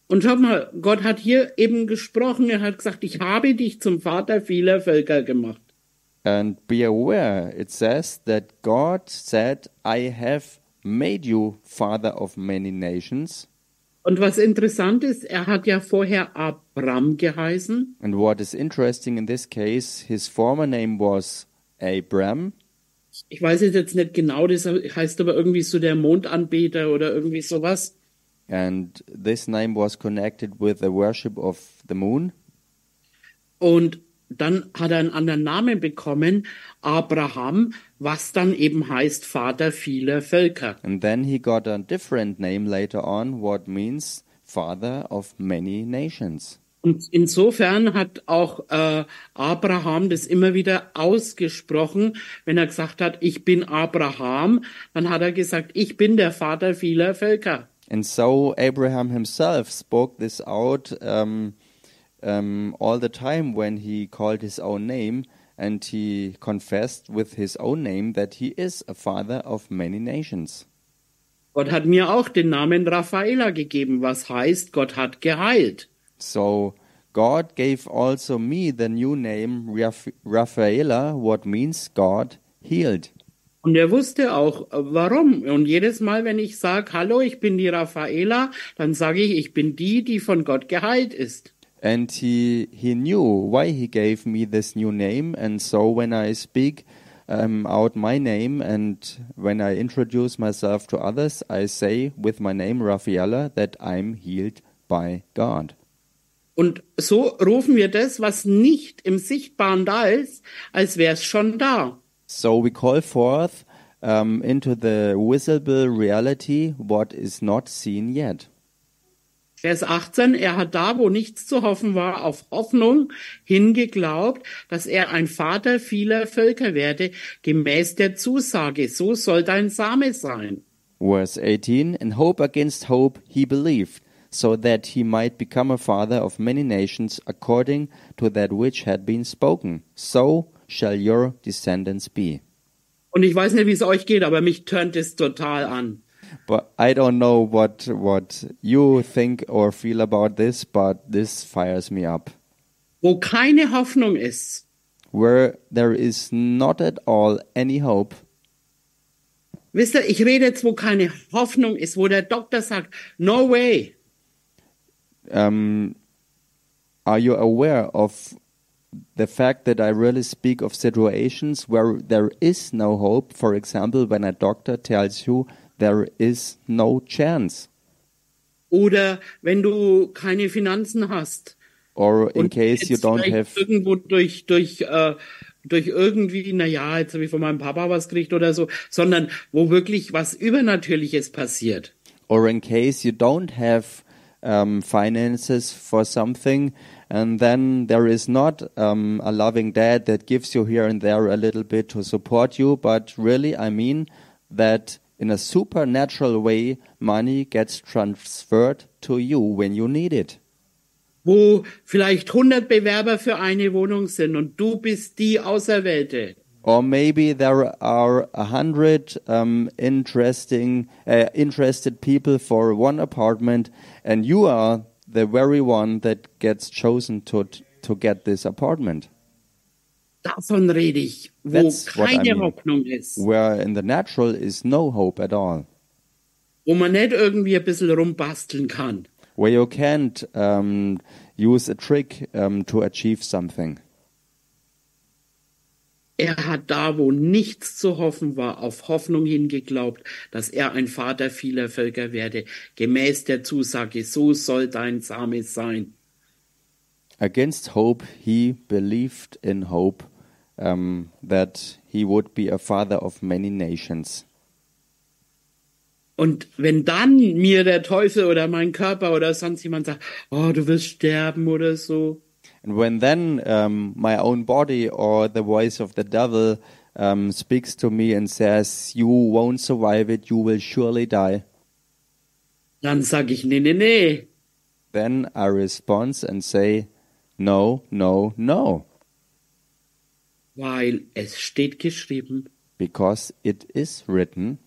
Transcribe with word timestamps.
Und 0.07 0.23
schau 0.23 0.36
mal, 0.36 0.71
Gott 0.79 1.03
hat 1.03 1.19
hier 1.19 1.53
eben 1.57 1.88
gesprochen, 1.88 2.49
er 2.49 2.62
hat 2.62 2.77
gesagt, 2.77 3.03
ich 3.03 3.19
habe 3.19 3.55
dich 3.55 3.81
zum 3.81 3.99
Vater 3.99 4.41
vieler 4.41 4.79
Völker 4.79 5.23
gemacht. 5.23 5.62
And 6.25 6.65
be 6.67 6.83
aware, 6.83 7.49
it 7.49 7.69
says 7.69 8.21
that 8.25 8.62
God 8.62 9.09
said, 9.09 9.67
I 9.83 10.09
have 10.09 10.59
made 10.83 11.25
you 11.25 11.57
father 11.63 12.09
of 12.09 12.38
many 12.38 12.71
nations. 12.71 13.47
Und 14.05 14.19
was 14.19 14.38
interessant 14.38 15.03
ist, 15.03 15.23
er 15.23 15.47
hat 15.47 15.65
ja 15.65 15.79
vorher 15.79 16.36
Abram 16.36 17.15
geheißen 17.15 17.95
And 18.01 18.17
what 18.17 18.41
is 18.41 18.53
interesting 18.53 19.17
in 19.17 19.27
this 19.27 19.49
case, 19.49 20.05
his 20.05 20.27
former 20.27 20.67
name 20.67 20.99
was 20.99 21.47
Abram. 21.79 22.53
ich 23.29 23.41
weiß 23.41 23.62
es 23.62 23.73
jetzt 23.73 23.95
nicht 23.95 24.13
genau, 24.13 24.47
das 24.47 24.65
heißt 24.65 25.21
aber 25.21 25.36
irgendwie 25.36 25.62
so 25.62 25.79
der 25.79 25.95
Mondanbeter 25.95 26.91
oder 26.91 27.13
irgendwie 27.13 27.41
sowas. 27.41 27.97
And 28.49 29.03
this 29.07 29.47
name 29.47 29.75
was 29.75 29.97
connected 29.97 30.59
with 30.59 30.79
the 30.79 30.91
worship 30.91 31.38
of 31.38 31.83
the 31.88 31.95
moon. 31.95 32.33
Und 33.59 33.99
dann 34.41 34.69
hat 34.78 34.91
er 34.91 35.00
einen 35.00 35.12
anderen 35.12 35.43
Namen 35.43 35.80
bekommen, 35.80 36.46
Abraham, 36.82 37.74
was 38.00 38.32
dann 38.32 38.54
eben 38.54 38.89
heißt 38.89 39.26
Vater 39.26 39.72
vieler 39.72 40.22
Völker. 40.22 40.78
And 40.84 41.02
then 41.02 41.24
he 41.24 41.39
got 41.39 41.67
a 41.67 41.78
different 41.78 42.39
name 42.39 42.69
later 42.69 43.06
on, 43.06 43.41
what 43.41 43.67
means 43.67 44.24
father 44.43 45.06
of 45.10 45.36
many 45.38 45.84
nations. 45.84 46.60
Und 46.82 47.08
insofern 47.12 47.93
hat 47.93 48.24
auch 48.26 48.69
äh, 48.69 49.06
Abraham 49.34 50.10
das 50.10 50.28
immer 50.28 50.54
wieder 50.54 50.91
ausgesprochen, 50.96 52.17
wenn 52.43 52.58
er 52.58 52.67
gesagt 52.67 53.00
hat, 53.00 53.19
ich 53.22 53.46
bin 53.46 53.63
Abraham, 53.63 54.65
dann 54.93 55.10
hat 55.10 55.22
er 55.22 55.32
gesagt, 55.32 55.72
ich 55.76 55.96
bin 55.96 56.17
der 56.17 56.34
Vater 56.34 56.74
vieler 56.74 57.15
Völker. 57.15 57.69
And 57.89 58.06
so 58.06 58.54
Abraham 58.58 59.12
himself 59.12 59.72
spoke 59.72 60.17
this 60.19 60.41
out 60.41 60.91
um, 61.02 61.54
um, 62.23 62.75
all 62.79 62.99
the 62.99 63.09
time 63.09 63.53
when 63.53 63.77
he 63.77 64.07
called 64.07 64.41
his 64.41 64.59
own 64.59 64.88
name, 64.88 65.23
and 65.57 65.83
he 65.83 66.36
confessed 66.39 67.09
with 67.09 67.36
his 67.36 67.55
own 67.57 67.83
name 67.83 68.13
that 68.13 68.36
he 68.36 68.53
is 68.57 68.83
a 68.88 68.93
father 68.93 69.41
of 69.45 69.69
many 69.69 69.99
nations. 69.99 70.65
Gott 71.53 71.69
hat 71.71 71.86
mir 71.86 72.09
auch 72.09 72.29
den 72.29 72.49
Namen 72.49 72.88
Raffaela 72.88 73.51
gegeben, 73.51 74.01
was 74.01 74.27
heißt, 74.29 74.73
Gott 74.73 74.95
hat 74.95 75.21
geheilt. 75.21 75.88
So 76.17 76.73
God 77.13 77.55
gave 77.55 77.88
also 77.88 78.39
me 78.39 78.71
the 78.75 78.89
new 78.89 79.15
name 79.15 79.67
Raph- 79.69 80.12
Raphaela, 80.25 81.13
what 81.13 81.45
means 81.45 81.93
God 81.93 82.39
healed. 82.62 83.12
Und 83.62 83.75
er 83.75 83.91
wusste 83.91 84.33
auch, 84.33 84.71
äh, 84.71 84.77
warum. 84.93 85.43
Und 85.43 85.67
jedes 85.67 86.01
Mal, 86.01 86.25
wenn 86.25 86.39
ich 86.39 86.57
sage, 86.57 86.91
hallo, 86.91 87.21
ich 87.21 87.39
bin 87.39 87.57
die 87.57 87.69
Raffaela, 87.69 88.51
dann 88.75 88.93
sage 88.93 89.21
ich, 89.21 89.38
ich 89.38 89.53
bin 89.53 89.75
die, 89.75 90.03
die 90.03 90.19
von 90.19 90.43
Gott 90.43 90.67
geheilt 90.67 91.13
ist. 91.13 91.52
And 91.84 92.10
he 92.10 92.69
he 92.72 92.96
knew 92.96 93.22
why 93.22 93.72
he 93.72 93.88
gave 93.88 94.26
me 94.26 94.46
this 94.46 94.74
new 94.74 94.89
name, 94.89 95.36
and 95.38 95.62
so 95.62 95.89
when 95.89 96.13
I 96.13 96.32
speak 96.32 96.86
um, 97.28 97.67
out 97.67 97.96
my 97.96 98.17
name 98.17 98.62
and 98.62 98.98
when 99.36 99.62
I 99.62 99.76
introduce 99.76 100.39
myself 100.39 100.88
to 100.88 100.98
others, 100.98 101.43
I 101.50 101.65
say 101.65 102.13
with 102.17 102.39
my 102.39 102.54
name 102.54 102.80
Raffaella 102.80 103.54
that 103.56 103.76
I'm 103.80 104.13
healed 104.15 104.62
by 104.88 105.24
God. 105.34 105.76
Und 106.56 106.84
so 106.98 107.36
rufen 107.39 107.76
wir 107.76 107.89
das, 107.89 108.19
was 108.19 108.46
nicht 108.46 109.02
im 109.02 109.17
Sichtbaren 109.17 109.86
da 109.86 110.06
ist, 110.06 110.43
als 110.72 110.98
wäre 110.98 111.13
es 111.13 111.24
schon 111.24 111.58
da. 111.58 111.98
So 112.28 112.63
we 112.63 112.69
call 112.69 113.02
forth 113.02 113.65
um, 114.02 114.41
into 114.43 114.76
the 114.76 115.15
visible 115.17 115.88
reality 115.89 116.76
what 116.78 117.12
is 117.12 117.41
not 117.41 117.67
seen 117.67 118.10
yet. 118.10 118.50
Vers 119.63 119.82
18, 119.82 120.34
er 120.34 120.58
hat 120.58 120.76
da, 120.76 120.97
wo 120.97 121.08
nichts 121.08 121.47
zu 121.47 121.62
hoffen 121.62 121.95
war, 121.95 122.26
auf 122.26 122.43
Hoffnung 122.52 123.13
hingeglaubt, 123.45 124.45
dass 124.67 124.86
er 124.86 125.10
ein 125.12 125.26
Vater 125.26 125.80
vieler 125.80 126.28
Völker 126.28 126.73
werde, 126.73 127.12
gemäß 127.43 127.95
der 127.95 128.17
Zusage, 128.17 128.89
so 128.89 129.13
soll 129.13 129.41
dein 129.41 129.69
Same 129.69 130.13
sein. 130.13 130.63
Verse 130.99 131.41
18 131.41 131.93
In 131.93 132.17
hope 132.17 132.43
against 132.43 132.89
hope 132.89 133.21
he 133.30 133.45
believed, 133.45 134.02
so 134.30 134.58
that 134.58 134.86
he 134.86 135.04
might 135.06 135.38
become 135.38 135.71
a 135.73 135.78
father 135.78 136.21
of 136.21 136.39
many 136.39 136.65
nations 136.65 137.21
according 137.26 137.88
to 138.17 138.30
that 138.30 138.52
which 138.52 138.86
had 138.86 139.06
been 139.06 139.23
spoken. 139.23 139.84
So 139.95 140.52
shall 140.67 140.93
your 140.93 141.36
descendants 141.45 142.10
be. 142.10 142.41
Und 143.12 143.23
ich 143.23 143.34
weiß 143.34 143.54
nicht, 143.54 143.67
wie 143.67 143.71
es 143.71 143.82
euch 143.82 144.06
geht, 144.06 144.23
aber 144.23 144.41
mich 144.41 144.65
turnt 144.65 144.97
es 144.97 145.15
total 145.15 145.63
an. 145.63 146.02
But 146.48 146.72
I 146.78 146.93
don't 146.93 147.17
know 147.19 147.39
what 147.39 147.88
what 147.88 148.43
you 148.62 149.02
think 149.04 149.43
or 149.48 149.72
feel 149.72 150.02
about 150.02 150.36
this, 150.38 150.63
but 150.65 151.12
this 151.12 151.43
fires 151.43 151.89
me 151.91 152.06
up. 152.06 152.30
Wo 153.02 153.19
keine 153.19 153.72
Hoffnung 153.72 154.15
ist, 154.15 154.65
Where 155.12 155.58
there 155.72 155.93
is 155.93 156.32
not 156.32 156.82
at 156.82 156.98
all 157.06 157.39
any 157.56 157.80
hope, 157.80 158.15
wisst 159.74 159.93
ihr, 159.96 160.06
ich 160.08 160.24
rede 160.26 160.46
jetzt, 160.46 160.63
wo 160.63 160.74
keine 160.74 161.12
Hoffnung 161.32 161.76
ist, 161.76 161.98
wo 161.98 162.08
der 162.08 162.24
Doktor 162.24 162.62
sagt, 162.62 162.93
no 163.17 163.48
way. 163.50 163.96
um, 165.32 165.96
are 167.06 167.19
you 167.19 167.36
aware 167.36 167.86
of 167.93 168.34
the 169.15 169.28
fact 169.28 169.65
that 169.65 169.80
I 169.80 169.89
really 169.89 170.24
speak 170.24 170.62
of 170.62 170.74
situations 170.74 171.67
where 171.67 172.00
there 172.00 172.32
is 172.41 172.74
no 172.74 172.98
hope? 172.98 173.34
For 173.34 173.54
example, 173.54 174.06
when 174.06 174.24
a 174.24 174.32
doctor 174.32 174.78
tells 174.78 175.28
you 175.28 175.48
there 175.84 176.08
is 176.17 176.58
no 176.67 177.02
chance, 177.06 177.67
Oder 178.69 179.19
wenn 179.41 179.62
du 179.62 180.08
keine 180.08 180.50
Finanzen 180.50 181.10
hast. 181.10 181.56
or 181.96 182.32
in 182.36 182.50
case 182.50 182.89
you 182.89 182.98
don't 182.98 183.24
have, 183.32 183.56
irgendwo 183.60 183.96
durch, 183.96 184.46
durch, 184.48 184.82
äh, 184.82 185.13
durch 185.63 185.88
irgendwie, 185.88 186.52
na 186.54 186.65
ja, 186.65 186.98
jetzt 186.98 187.13
habe 187.13 187.24
ich 187.26 187.30
von 187.30 187.39
meinem 187.41 187.60
Papa 187.60 187.88
was 187.89 188.10
gekriegt 188.10 188.34
oder 188.34 188.54
so, 188.56 188.67
sondern 188.89 189.30
wo 189.52 189.69
wirklich 189.69 190.12
was 190.12 190.34
Übernatürliches 190.34 191.32
passiert. 191.32 191.93
or 192.30 192.48
in 192.50 192.62
case 192.62 193.06
you 193.08 193.12
don't 193.12 193.52
have 193.58 194.02
um, 194.41 194.82
finances 194.82 195.72
for 195.72 196.04
something, 196.04 196.74
and 197.10 197.39
then 197.39 197.86
there 197.88 198.08
is 198.08 198.28
not 198.28 198.63
um, 198.76 199.22
a 199.24 199.32
loving 199.32 199.72
dad 199.72 200.06
that 200.08 200.26
gives 200.26 200.56
you 200.56 200.65
here 200.65 200.86
and 200.88 201.02
there 201.02 201.28
a 201.32 201.36
little 201.38 201.63
bit 201.63 201.89
to 201.89 202.02
support 202.02 202.58
you, 202.58 202.76
but 202.76 203.13
really, 203.17 203.56
I 203.56 203.69
mean 203.69 204.08
that 204.50 204.98
in 205.19 205.30
a 205.30 205.38
supernatural 205.38 206.39
way, 206.39 206.78
money 206.99 207.45
gets 207.45 207.80
transferred 207.80 208.86
to 209.02 209.17
you 209.17 209.39
when 209.39 209.73
you 209.73 209.88
need 209.88 210.13
it. 210.13 210.39
Wo 211.23 211.63
vielleicht 211.86 212.30
100 212.30 212.67
Bewerber 212.67 213.17
für 213.17 213.39
eine 213.39 213.71
Wohnung 213.73 214.08
sind 214.08 214.36
und 214.36 214.60
du 214.60 214.78
bist 214.78 215.19
die 215.19 215.39
Auserwählte. 215.39 216.36
Or 216.63 216.82
maybe 216.82 217.34
there 217.34 217.73
are 217.82 218.30
a 218.34 218.45
hundred 218.45 219.17
um, 219.28 219.69
interesting, 219.78 220.88
uh, 221.06 221.28
interested 221.34 221.99
people 221.99 222.39
for 222.39 222.73
one 222.73 222.99
apartment, 222.99 223.69
and 224.06 224.26
you 224.26 224.45
are 224.45 224.86
the 225.06 225.26
very 225.26 225.60
one 225.60 225.99
that 225.99 226.39
gets 226.39 226.69
chosen 226.69 227.21
to 227.26 227.43
to 227.82 227.95
get 227.95 228.23
this 228.23 228.45
apartment. 228.45 229.10
Davon 230.23 230.69
rede 230.69 230.99
ich, 230.99 231.31
wo 231.43 231.63
That's 231.63 231.95
what 231.97 232.09
I 232.09 232.15
keine 232.15 232.36
mean. 232.36 232.41
Hoffnung 232.41 232.86
ist, 232.86 233.17
where 233.17 233.62
in 233.62 233.75
the 233.75 233.81
natural 233.81 234.33
is 234.33 234.63
no 234.63 234.93
hope 234.93 235.21
at 235.21 235.33
all, 235.33 235.65
wo 236.65 236.75
man 236.75 236.93
nicht 236.93 237.12
irgendwie 237.12 237.55
ein 237.57 237.63
bisschen 237.63 237.91
rumbasteln 237.91 238.67
kann. 238.67 239.07
where 239.36 239.51
you 239.51 239.65
can't 239.65 240.23
um, 240.33 240.99
use 241.36 241.67
a 241.69 241.75
trick 241.75 242.29
um, 242.33 242.63
to 242.65 242.81
achieve 242.81 243.23
something. 243.23 243.79
Er 246.17 246.38
hat 246.45 246.69
da, 246.69 246.97
wo 246.99 247.12
nichts 247.12 247.77
zu 247.77 247.97
hoffen 247.97 248.38
war, 248.38 248.59
auf 248.59 248.88
Hoffnung 248.88 249.25
hingeglaubt, 249.25 250.03
dass 250.31 250.47
er 250.49 250.71
ein 250.73 250.88
Vater 250.88 251.31
vieler 251.31 251.69
Völker 251.69 252.12
werde, 252.12 252.45
gemäß 252.75 253.23
der 253.25 253.43
Zusage, 253.43 254.03
so 254.05 254.33
soll 254.33 254.67
dein 254.67 255.01
Same 255.01 255.41
sein. 255.43 255.95
Against 257.19 257.73
hope, 257.73 258.05
he 258.23 258.53
believed 258.67 259.38
in 259.41 259.69
hope 259.69 260.05
um, 260.57 261.09
that 261.21 261.79
he 261.87 262.05
would 262.05 262.33
be 262.33 262.49
a 262.49 262.57
father 262.57 262.97
of 262.97 263.21
many 263.21 263.49
nations. 263.49 264.25
Und 266.15 266.47
wenn 266.57 266.85
dann 266.85 267.17
mir 267.17 267.63
der 267.63 267.81
Teufel 267.81 268.25
oder 268.25 268.47
mein 268.47 268.71
Körper 268.71 269.13
oder 269.13 269.33
sonst 269.33 269.63
jemand 269.63 269.87
sagt, 269.87 270.03
oh, 270.29 270.51
du 270.53 270.67
wirst 270.67 270.85
sterben 270.85 271.47
oder 271.47 271.75
so, 271.75 272.21
And 272.63 272.77
when 272.77 272.99
then 272.99 273.41
um, 273.45 273.93
my 273.95 274.17
own 274.17 274.45
body 274.45 274.89
or 274.89 275.27
the 275.27 275.43
voice 275.43 275.81
of 275.81 275.95
the 275.95 276.03
devil 276.03 276.59
um, 276.95 277.31
speaks 277.31 277.75
to 277.77 277.89
me 277.89 278.13
and 278.13 278.29
says, 278.29 278.95
You 278.95 279.07
won't 279.07 279.59
survive 279.59 280.09
it, 280.09 280.29
you 280.29 280.37
will 280.37 280.59
surely 280.59 281.05
die, 281.05 281.43
dann 282.81 283.01
sage 283.01 283.33
ich, 283.33 283.45
nee, 283.45 283.59
nee, 283.59 283.73
nee. 283.73 284.27
then 284.91 285.29
I 285.33 285.45
respond 285.45 286.23
and 286.23 286.43
say, 286.43 286.87
No, 287.37 287.83
no, 287.89 288.33
no, 288.37 288.85
Weil 290.55 291.03
es 291.13 291.39
steht 291.39 291.79
geschrieben, 291.79 292.49
because 292.77 293.33
it 293.43 293.63
is 293.63 294.03
written 294.07 294.59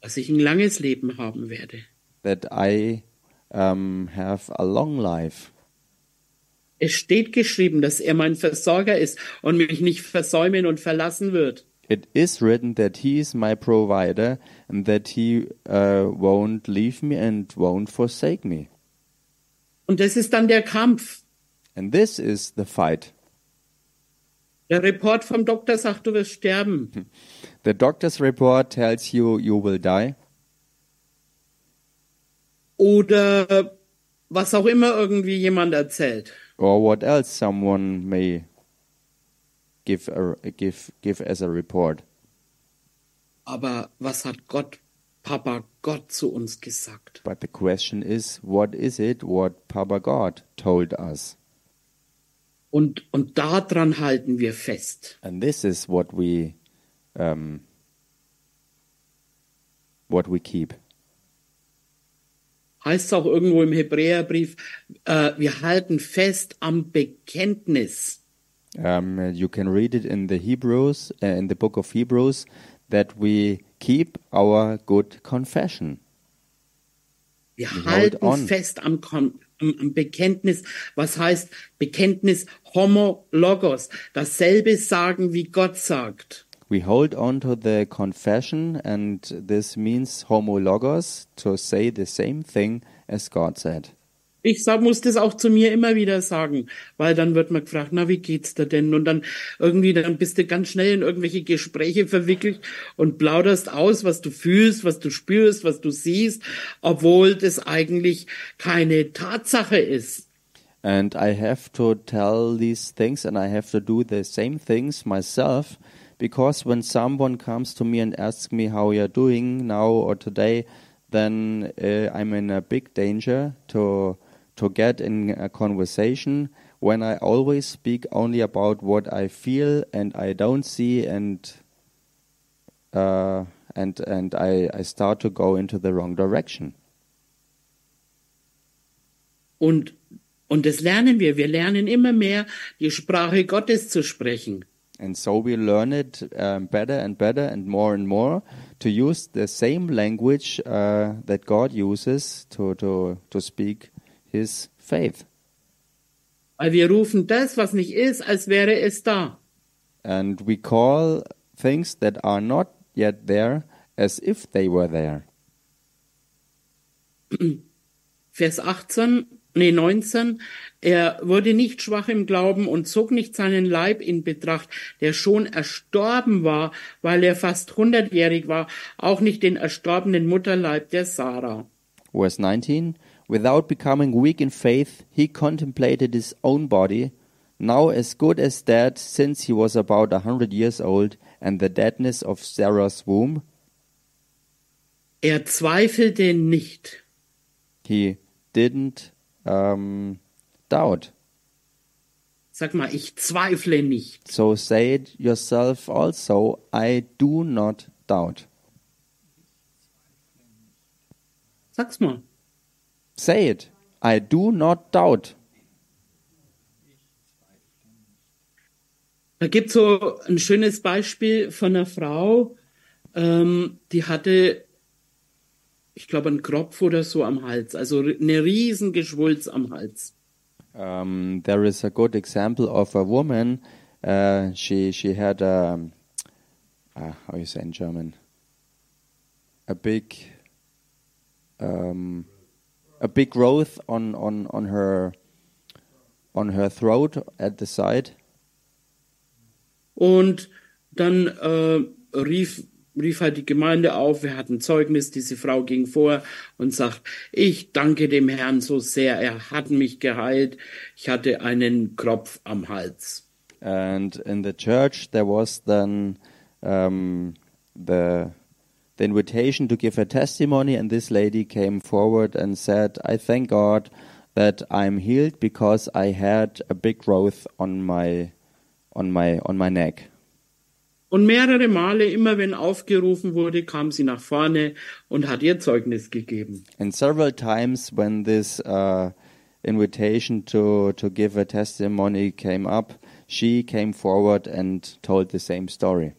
dass 0.00 0.16
ich 0.16 0.28
ein 0.30 0.40
langes 0.40 0.80
Leben 0.80 1.18
haben 1.18 1.50
werde. 1.50 1.80
that 2.22 2.46
I 2.50 3.02
um, 3.50 4.08
have 4.14 4.50
a 4.58 4.64
long 4.64 4.98
life. 4.98 5.50
Es 6.78 6.92
steht 6.92 7.32
geschrieben, 7.32 7.82
dass 7.82 8.00
er 8.00 8.14
mein 8.14 8.34
Versorger 8.36 8.98
ist 8.98 9.18
und 9.42 9.58
mich 9.58 9.80
nicht 9.82 10.00
versäumen 10.00 10.64
und 10.64 10.80
verlassen 10.80 11.32
wird. 11.32 11.66
It 11.90 12.08
is 12.14 12.40
written 12.40 12.74
that 12.76 12.98
he 12.98 13.18
is 13.18 13.34
my 13.34 13.54
provider 13.54 14.38
and 14.68 14.86
that 14.86 15.08
he 15.08 15.48
uh, 15.68 16.06
won't 16.06 16.68
leave 16.68 17.04
me 17.04 17.20
and 17.20 17.52
won't 17.56 17.90
forsake 17.90 18.46
me. 18.46 18.68
Und 19.86 20.00
das 20.00 20.16
ist 20.16 20.32
dann 20.32 20.48
der 20.48 20.62
Kampf. 20.62 21.24
And 21.74 21.92
this 21.92 22.18
is 22.18 22.54
the 22.56 22.64
fight. 22.64 23.12
Der 24.70 24.82
Report 24.82 25.24
vom 25.24 25.44
Doktor 25.44 25.76
sagt, 25.78 26.06
du 26.06 26.14
wirst 26.14 26.30
sterben. 26.32 26.90
The 27.64 27.74
doctor's 27.74 28.20
report 28.20 28.70
tells 28.72 29.12
you 29.12 29.38
you 29.38 29.62
will 29.62 29.78
die, 29.78 30.14
Oder 32.78 33.76
was 34.30 34.54
auch 34.54 34.64
immer 34.66 34.94
irgendwie 34.96 35.36
jemand 35.36 35.74
erzählt. 35.74 36.32
or 36.56 36.80
what 36.82 37.02
else 37.02 37.28
someone 37.28 38.00
may 38.06 38.44
give 39.84 40.08
a, 40.10 40.34
give 40.56 40.92
give 41.02 41.20
as 41.20 41.42
a 41.42 41.46
report. 41.48 42.02
Aber 43.44 43.90
was 43.98 44.24
hat 44.24 44.46
Gott, 44.46 44.78
Papa 45.22 45.64
Gott 45.82 46.12
zu 46.12 46.32
uns 46.32 46.60
gesagt? 46.60 47.22
But 47.24 47.40
the 47.40 47.48
question 47.48 48.02
is, 48.02 48.40
what 48.42 48.74
is 48.74 48.98
it 48.98 49.22
what 49.22 49.68
Papa 49.68 49.98
God 50.00 50.42
told 50.56 50.94
us? 50.98 51.36
Und, 52.70 53.02
und 53.12 53.36
daran 53.38 53.98
halten 53.98 54.38
wir 54.38 54.54
fest. 54.54 55.18
And 55.22 55.42
this 55.42 55.64
is 55.64 55.88
what 55.88 56.12
we 56.12 56.54
um, 57.14 57.60
what 60.08 60.30
we 60.30 60.38
keep. 60.38 60.74
Heißt 62.84 63.06
es 63.06 63.12
auch 63.12 63.26
irgendwo 63.26 63.62
im 63.62 63.72
Hebräerbrief, 63.72 64.56
äh, 65.04 65.32
wir 65.36 65.60
halten 65.60 65.98
fest 65.98 66.56
am 66.60 66.90
Bekenntnis. 66.90 68.24
Um, 68.78 69.32
you 69.32 69.48
can 69.48 69.68
read 69.68 69.94
it 69.94 70.04
in 70.04 70.28
the 70.28 70.38
Hebrews, 70.38 71.12
uh, 71.22 71.26
in 71.26 71.48
the 71.48 71.56
book 71.56 71.76
of 71.76 71.92
Hebrews, 71.92 72.46
that 72.88 73.20
we 73.20 73.58
keep 73.80 74.18
our 74.32 74.78
good 74.86 75.22
confession. 75.24 75.98
Wir 77.56 77.68
We 77.74 77.84
halten 77.84 78.46
fest 78.46 78.82
am, 78.82 79.00
Kon- 79.00 79.40
am 79.60 79.92
Bekenntnis. 79.94 80.62
Was 80.94 81.18
heißt 81.18 81.50
Bekenntnis 81.78 82.46
homologos? 82.74 83.88
Dasselbe 84.12 84.76
sagen, 84.76 85.32
wie 85.32 85.44
Gott 85.44 85.76
sagt. 85.76 86.46
We 86.68 86.86
hold 86.86 87.16
on 87.16 87.40
to 87.40 87.56
the 87.56 87.84
confession, 87.84 88.76
and 88.84 89.20
this 89.22 89.76
means 89.76 90.26
homologos, 90.28 91.26
to 91.36 91.56
say 91.56 91.90
the 91.90 92.06
same 92.06 92.44
thing 92.44 92.82
as 93.08 93.28
God 93.28 93.58
said. 93.58 93.90
Ich 94.42 94.64
sag, 94.64 94.80
muss 94.80 95.00
das 95.00 95.16
auch 95.16 95.34
zu 95.34 95.50
mir 95.50 95.72
immer 95.72 95.94
wieder 95.94 96.22
sagen, 96.22 96.66
weil 96.96 97.14
dann 97.14 97.34
wird 97.34 97.50
man 97.50 97.64
gefragt, 97.64 97.90
na, 97.92 98.08
wie 98.08 98.18
geht's 98.18 98.54
dir 98.54 98.66
denn? 98.66 98.94
Und 98.94 99.04
dann 99.04 99.22
irgendwie, 99.58 99.92
dann 99.92 100.16
bist 100.16 100.38
du 100.38 100.44
ganz 100.44 100.68
schnell 100.68 100.94
in 100.94 101.02
irgendwelche 101.02 101.42
Gespräche 101.42 102.06
verwickelt 102.06 102.60
und 102.96 103.18
plauderst 103.18 103.70
aus, 103.70 104.02
was 104.02 104.20
du 104.20 104.30
fühlst, 104.30 104.84
was 104.84 104.98
du 104.98 105.10
spürst, 105.10 105.64
was 105.64 105.80
du 105.80 105.90
siehst, 105.90 106.42
obwohl 106.80 107.34
das 107.34 107.58
eigentlich 107.58 108.26
keine 108.56 109.12
Tatsache 109.12 109.78
ist. 109.78 110.26
And 110.82 111.14
I 111.14 111.34
have 111.34 111.70
to 111.72 111.94
tell 111.94 112.56
these 112.56 112.90
things, 112.94 113.26
and 113.26 113.36
I 113.36 113.48
have 113.48 113.70
to 113.72 113.80
do 113.80 114.02
the 114.02 114.24
same 114.24 114.58
things 114.58 115.04
myself, 115.04 115.78
because 116.16 116.64
when 116.64 116.82
someone 116.82 117.36
comes 117.36 117.74
to 117.74 117.84
me 117.84 118.00
and 118.00 118.18
asks 118.18 118.50
me 118.50 118.70
how 118.72 118.90
you're 118.90 119.06
doing 119.06 119.66
now 119.66 119.90
or 119.90 120.16
today, 120.16 120.64
then 121.10 121.72
uh, 121.78 122.08
I'm 122.14 122.32
in 122.32 122.50
a 122.50 122.62
big 122.62 122.94
danger 122.94 123.54
to 123.68 124.16
to 124.60 124.68
get 124.68 125.00
in 125.00 125.30
a 125.30 125.48
conversation 125.48 126.50
when 126.80 127.02
I 127.02 127.16
always 127.16 127.64
speak 127.64 128.06
only 128.12 128.40
about 128.40 128.82
what 128.82 129.10
I 129.10 129.28
feel 129.28 129.84
and 129.92 130.14
I 130.14 130.34
don't 130.34 130.64
see 130.64 131.06
and 131.06 131.50
uh, 132.92 133.44
and 133.74 133.98
and 134.00 134.34
I, 134.34 134.68
I 134.74 134.82
start 134.82 135.20
to 135.20 135.30
go 135.30 135.56
into 135.56 135.78
the 135.78 135.94
wrong 135.94 136.14
direction. 136.14 136.74
Und, 139.58 139.94
und 140.48 140.64
das 140.66 140.80
lernen 140.80 141.20
wir. 141.20 141.36
Wir 141.36 141.48
lernen 141.48 141.86
immer 141.86 142.12
mehr, 142.12 142.46
die 142.80 142.90
Sprache 142.90 143.44
Gottes 143.44 143.88
zu 143.88 144.02
sprechen. 144.02 144.64
And 144.98 145.16
so 145.16 145.42
we 145.42 145.56
learn 145.56 145.92
it 145.92 146.28
um, 146.36 146.66
better 146.66 146.98
and 146.98 147.16
better 147.16 147.46
and 147.46 147.66
more 147.66 147.94
and 147.94 148.06
more 148.06 148.42
to 148.80 148.90
use 148.90 149.30
the 149.32 149.48
same 149.48 149.86
language 149.88 150.60
uh, 150.66 151.14
that 151.24 151.46
God 151.46 151.72
uses 151.72 152.46
to, 152.50 152.74
to, 152.74 153.16
to 153.30 153.40
speak 153.40 153.90
His 154.30 154.70
faith. 154.78 155.26
Weil 156.56 156.72
wir 156.72 156.90
rufen 156.90 157.26
das, 157.26 157.56
was 157.56 157.72
nicht 157.72 157.94
ist, 157.94 158.26
als 158.26 158.48
wäre 158.48 158.78
es 158.80 159.02
da. 159.02 159.38
And 160.02 160.46
we 160.46 160.56
call 160.56 161.24
things 161.56 161.98
that 161.98 162.22
are 162.24 162.40
not 162.40 162.68
yet 162.94 163.26
there 163.26 163.64
as 163.96 164.20
if 164.20 164.46
they 164.50 164.68
were 164.68 164.88
there. 164.88 165.24
Vers 168.30 168.60
18, 168.60 169.26
nee, 169.54 169.72
19. 169.72 170.40
Er 170.80 171.18
wurde 171.22 171.54
nicht 171.54 171.82
schwach 171.82 172.08
im 172.08 172.26
Glauben 172.26 172.68
und 172.68 172.88
zog 172.88 173.10
nicht 173.10 173.36
seinen 173.36 173.64
Leib 173.64 174.00
in 174.00 174.22
Betracht, 174.22 174.68
der 175.00 175.12
schon 175.12 175.46
erstorben 175.46 176.44
war, 176.44 176.72
weil 177.02 177.22
er 177.22 177.36
fast 177.36 177.76
hundertjährig 177.76 178.48
war, 178.48 178.66
auch 178.96 179.20
nicht 179.20 179.42
den 179.42 179.56
erstorbenen 179.56 180.26
Mutterleib 180.26 180.90
der 180.90 181.04
Sarah. 181.04 181.66
Verse 182.12 182.40
19 182.40 182.96
Without 183.30 183.68
becoming 183.68 184.10
weak 184.10 184.40
in 184.40 184.50
faith, 184.50 185.04
he 185.08 185.28
contemplated 185.28 186.14
his 186.14 186.34
own 186.42 186.66
body, 186.66 187.12
now 187.60 187.88
as 187.88 188.12
good 188.12 188.40
as 188.40 188.60
dead, 188.60 188.98
since 188.98 189.42
he 189.44 189.52
was 189.52 189.76
about 189.76 190.12
a 190.12 190.18
hundred 190.18 190.52
years 190.52 190.80
old, 190.80 191.16
and 191.40 191.60
the 191.60 191.68
deadness 191.68 192.22
of 192.22 192.42
Sarah's 192.42 193.06
womb. 193.06 193.42
Er 195.22 195.44
zweifelte 195.44 196.34
nicht. 196.34 197.04
he 197.84 198.16
didn't 198.52 199.12
um, 199.46 200.18
doubt. 200.68 201.12
Sag 202.50 202.74
mal, 202.74 202.92
ich 202.92 203.14
zweifle 203.14 203.80
nicht. 203.84 204.26
So 204.26 204.56
say 204.56 204.94
it 204.94 205.14
yourself 205.20 205.88
also, 205.88 206.58
I 206.72 207.04
do 207.16 207.44
not 207.44 207.90
doubt. 208.08 208.48
Sag's 211.70 212.00
mal. 212.00 212.24
Say 213.20 213.48
it, 213.48 213.70
I 214.00 214.18
do 214.18 214.50
not 214.50 214.92
doubt. 214.92 215.34
Da 219.40 219.46
gibt's 219.46 219.74
so 219.74 220.18
ein 220.20 220.38
schönes 220.38 220.80
Beispiel 220.80 221.50
von 221.50 221.76
einer 221.76 221.84
Frau, 221.84 222.56
ähm, 223.14 223.78
die 223.92 224.04
hatte, 224.04 224.64
ich 225.92 226.08
glaube, 226.08 226.30
einen 226.30 226.40
Kropf 226.40 226.80
oder 226.80 227.04
so 227.04 227.22
am 227.22 227.42
Hals, 227.42 227.74
also 227.74 228.00
eine 228.00 228.42
riesen 228.42 228.94
Geschwulz 228.94 229.48
am 229.48 229.70
Hals. 229.70 230.14
Um, 230.72 231.42
there 231.44 231.66
is 231.66 231.84
a 231.84 231.90
good 231.90 232.14
example 232.14 232.70
of 232.70 232.94
a 232.94 233.06
woman 233.06 233.60
uh, 234.02 234.50
she 234.54 234.92
she 234.92 235.14
had 235.14 235.42
um, 235.42 235.92
uh, 236.96 237.12
how 237.26 237.36
you 237.36 237.44
say 237.44 237.60
in 237.60 237.72
German 237.72 238.14
a 239.68 239.74
big 239.74 240.16
um, 241.58 242.24
a 243.00 243.08
big 243.08 243.30
growth 243.30 243.80
on, 243.88 244.14
on, 244.14 244.46
on 244.48 244.66
her 244.66 245.12
on 246.34 246.50
her 246.50 246.70
throat 246.70 247.26
at 247.38 247.58
the 247.58 247.66
side. 247.66 248.12
Und 249.94 250.48
dann 250.92 251.26
äh, 251.26 252.16
rief, 252.16 252.64
rief 253.00 253.20
halt 253.20 253.36
die 253.36 253.46
Gemeinde 253.46 253.94
auf, 253.94 254.22
wir 254.22 254.36
hatten 254.36 254.60
Zeugnis, 254.60 255.10
diese 255.10 255.36
Frau 255.36 255.64
ging 255.64 255.86
vor 255.86 256.22
und 256.56 256.74
sagt, 256.74 257.02
ich 257.32 257.72
danke 257.72 258.08
dem 258.08 258.28
Herrn 258.28 258.60
so 258.60 258.78
sehr, 258.78 259.20
er 259.20 259.50
hat 259.50 259.70
mich 259.70 260.00
geheilt, 260.00 260.56
ich 260.96 261.08
hatte 261.08 261.42
einen 261.42 261.96
Kropf 261.96 262.40
am 262.44 262.68
Hals. 262.68 263.26
And 263.60 264.16
in 264.16 264.42
the 264.42 264.54
church 264.54 265.10
there 265.10 265.26
was 265.26 265.62
then 265.64 266.18
um, 266.62 267.34
the 267.74 268.30
the 269.00 269.04
invitation 269.06 269.66
to 269.66 269.76
give 269.76 269.98
a 269.98 270.04
testimony, 270.04 270.74
and 270.74 270.90
this 270.90 271.10
lady 271.10 271.44
came 271.44 271.80
forward 271.80 272.36
and 272.36 272.58
said, 272.58 272.98
I 273.04 273.16
thank 273.16 273.48
God 273.48 273.88
that 274.34 274.62
I'm 274.70 274.98
healed 274.98 275.40
because 275.40 275.88
I 275.94 276.12
had 276.12 276.60
a 276.68 276.74
big 276.74 276.98
growth 276.98 277.46
on 277.58 277.82
my 277.82 278.32
on 278.94 279.10
my 279.10 279.40
on 279.46 279.56
my 279.56 279.70
neck. 279.70 280.10
Und 281.08 281.26
mehrere 281.26 281.66
Male, 281.66 282.04
immer 282.12 282.38
wenn 282.38 282.54
aufgerufen 282.54 283.34
wurde, 283.34 283.64
kam 283.64 283.90
sie 283.90 284.04
nach 284.04 284.20
vorne 284.20 284.74
und 285.08 285.26
hat 285.28 285.42
ihr 285.42 285.58
Zeugnis 285.58 286.10
gegeben. 286.10 286.64
And 286.78 286.94
several 286.94 287.32
times 287.32 287.90
when 287.96 288.24
this 288.24 288.60
uh, 288.60 289.10
invitation 289.64 290.44
to 290.44 290.92
to 290.92 291.08
give 291.10 291.36
a 291.38 291.46
testimony 291.46 292.30
came 292.30 292.66
up, 292.66 292.94
she 293.26 293.62
came 293.62 293.94
forward 293.94 294.46
and 294.46 294.82
told 295.02 295.30
the 295.30 295.40
same 295.40 295.68
story. 295.68 296.12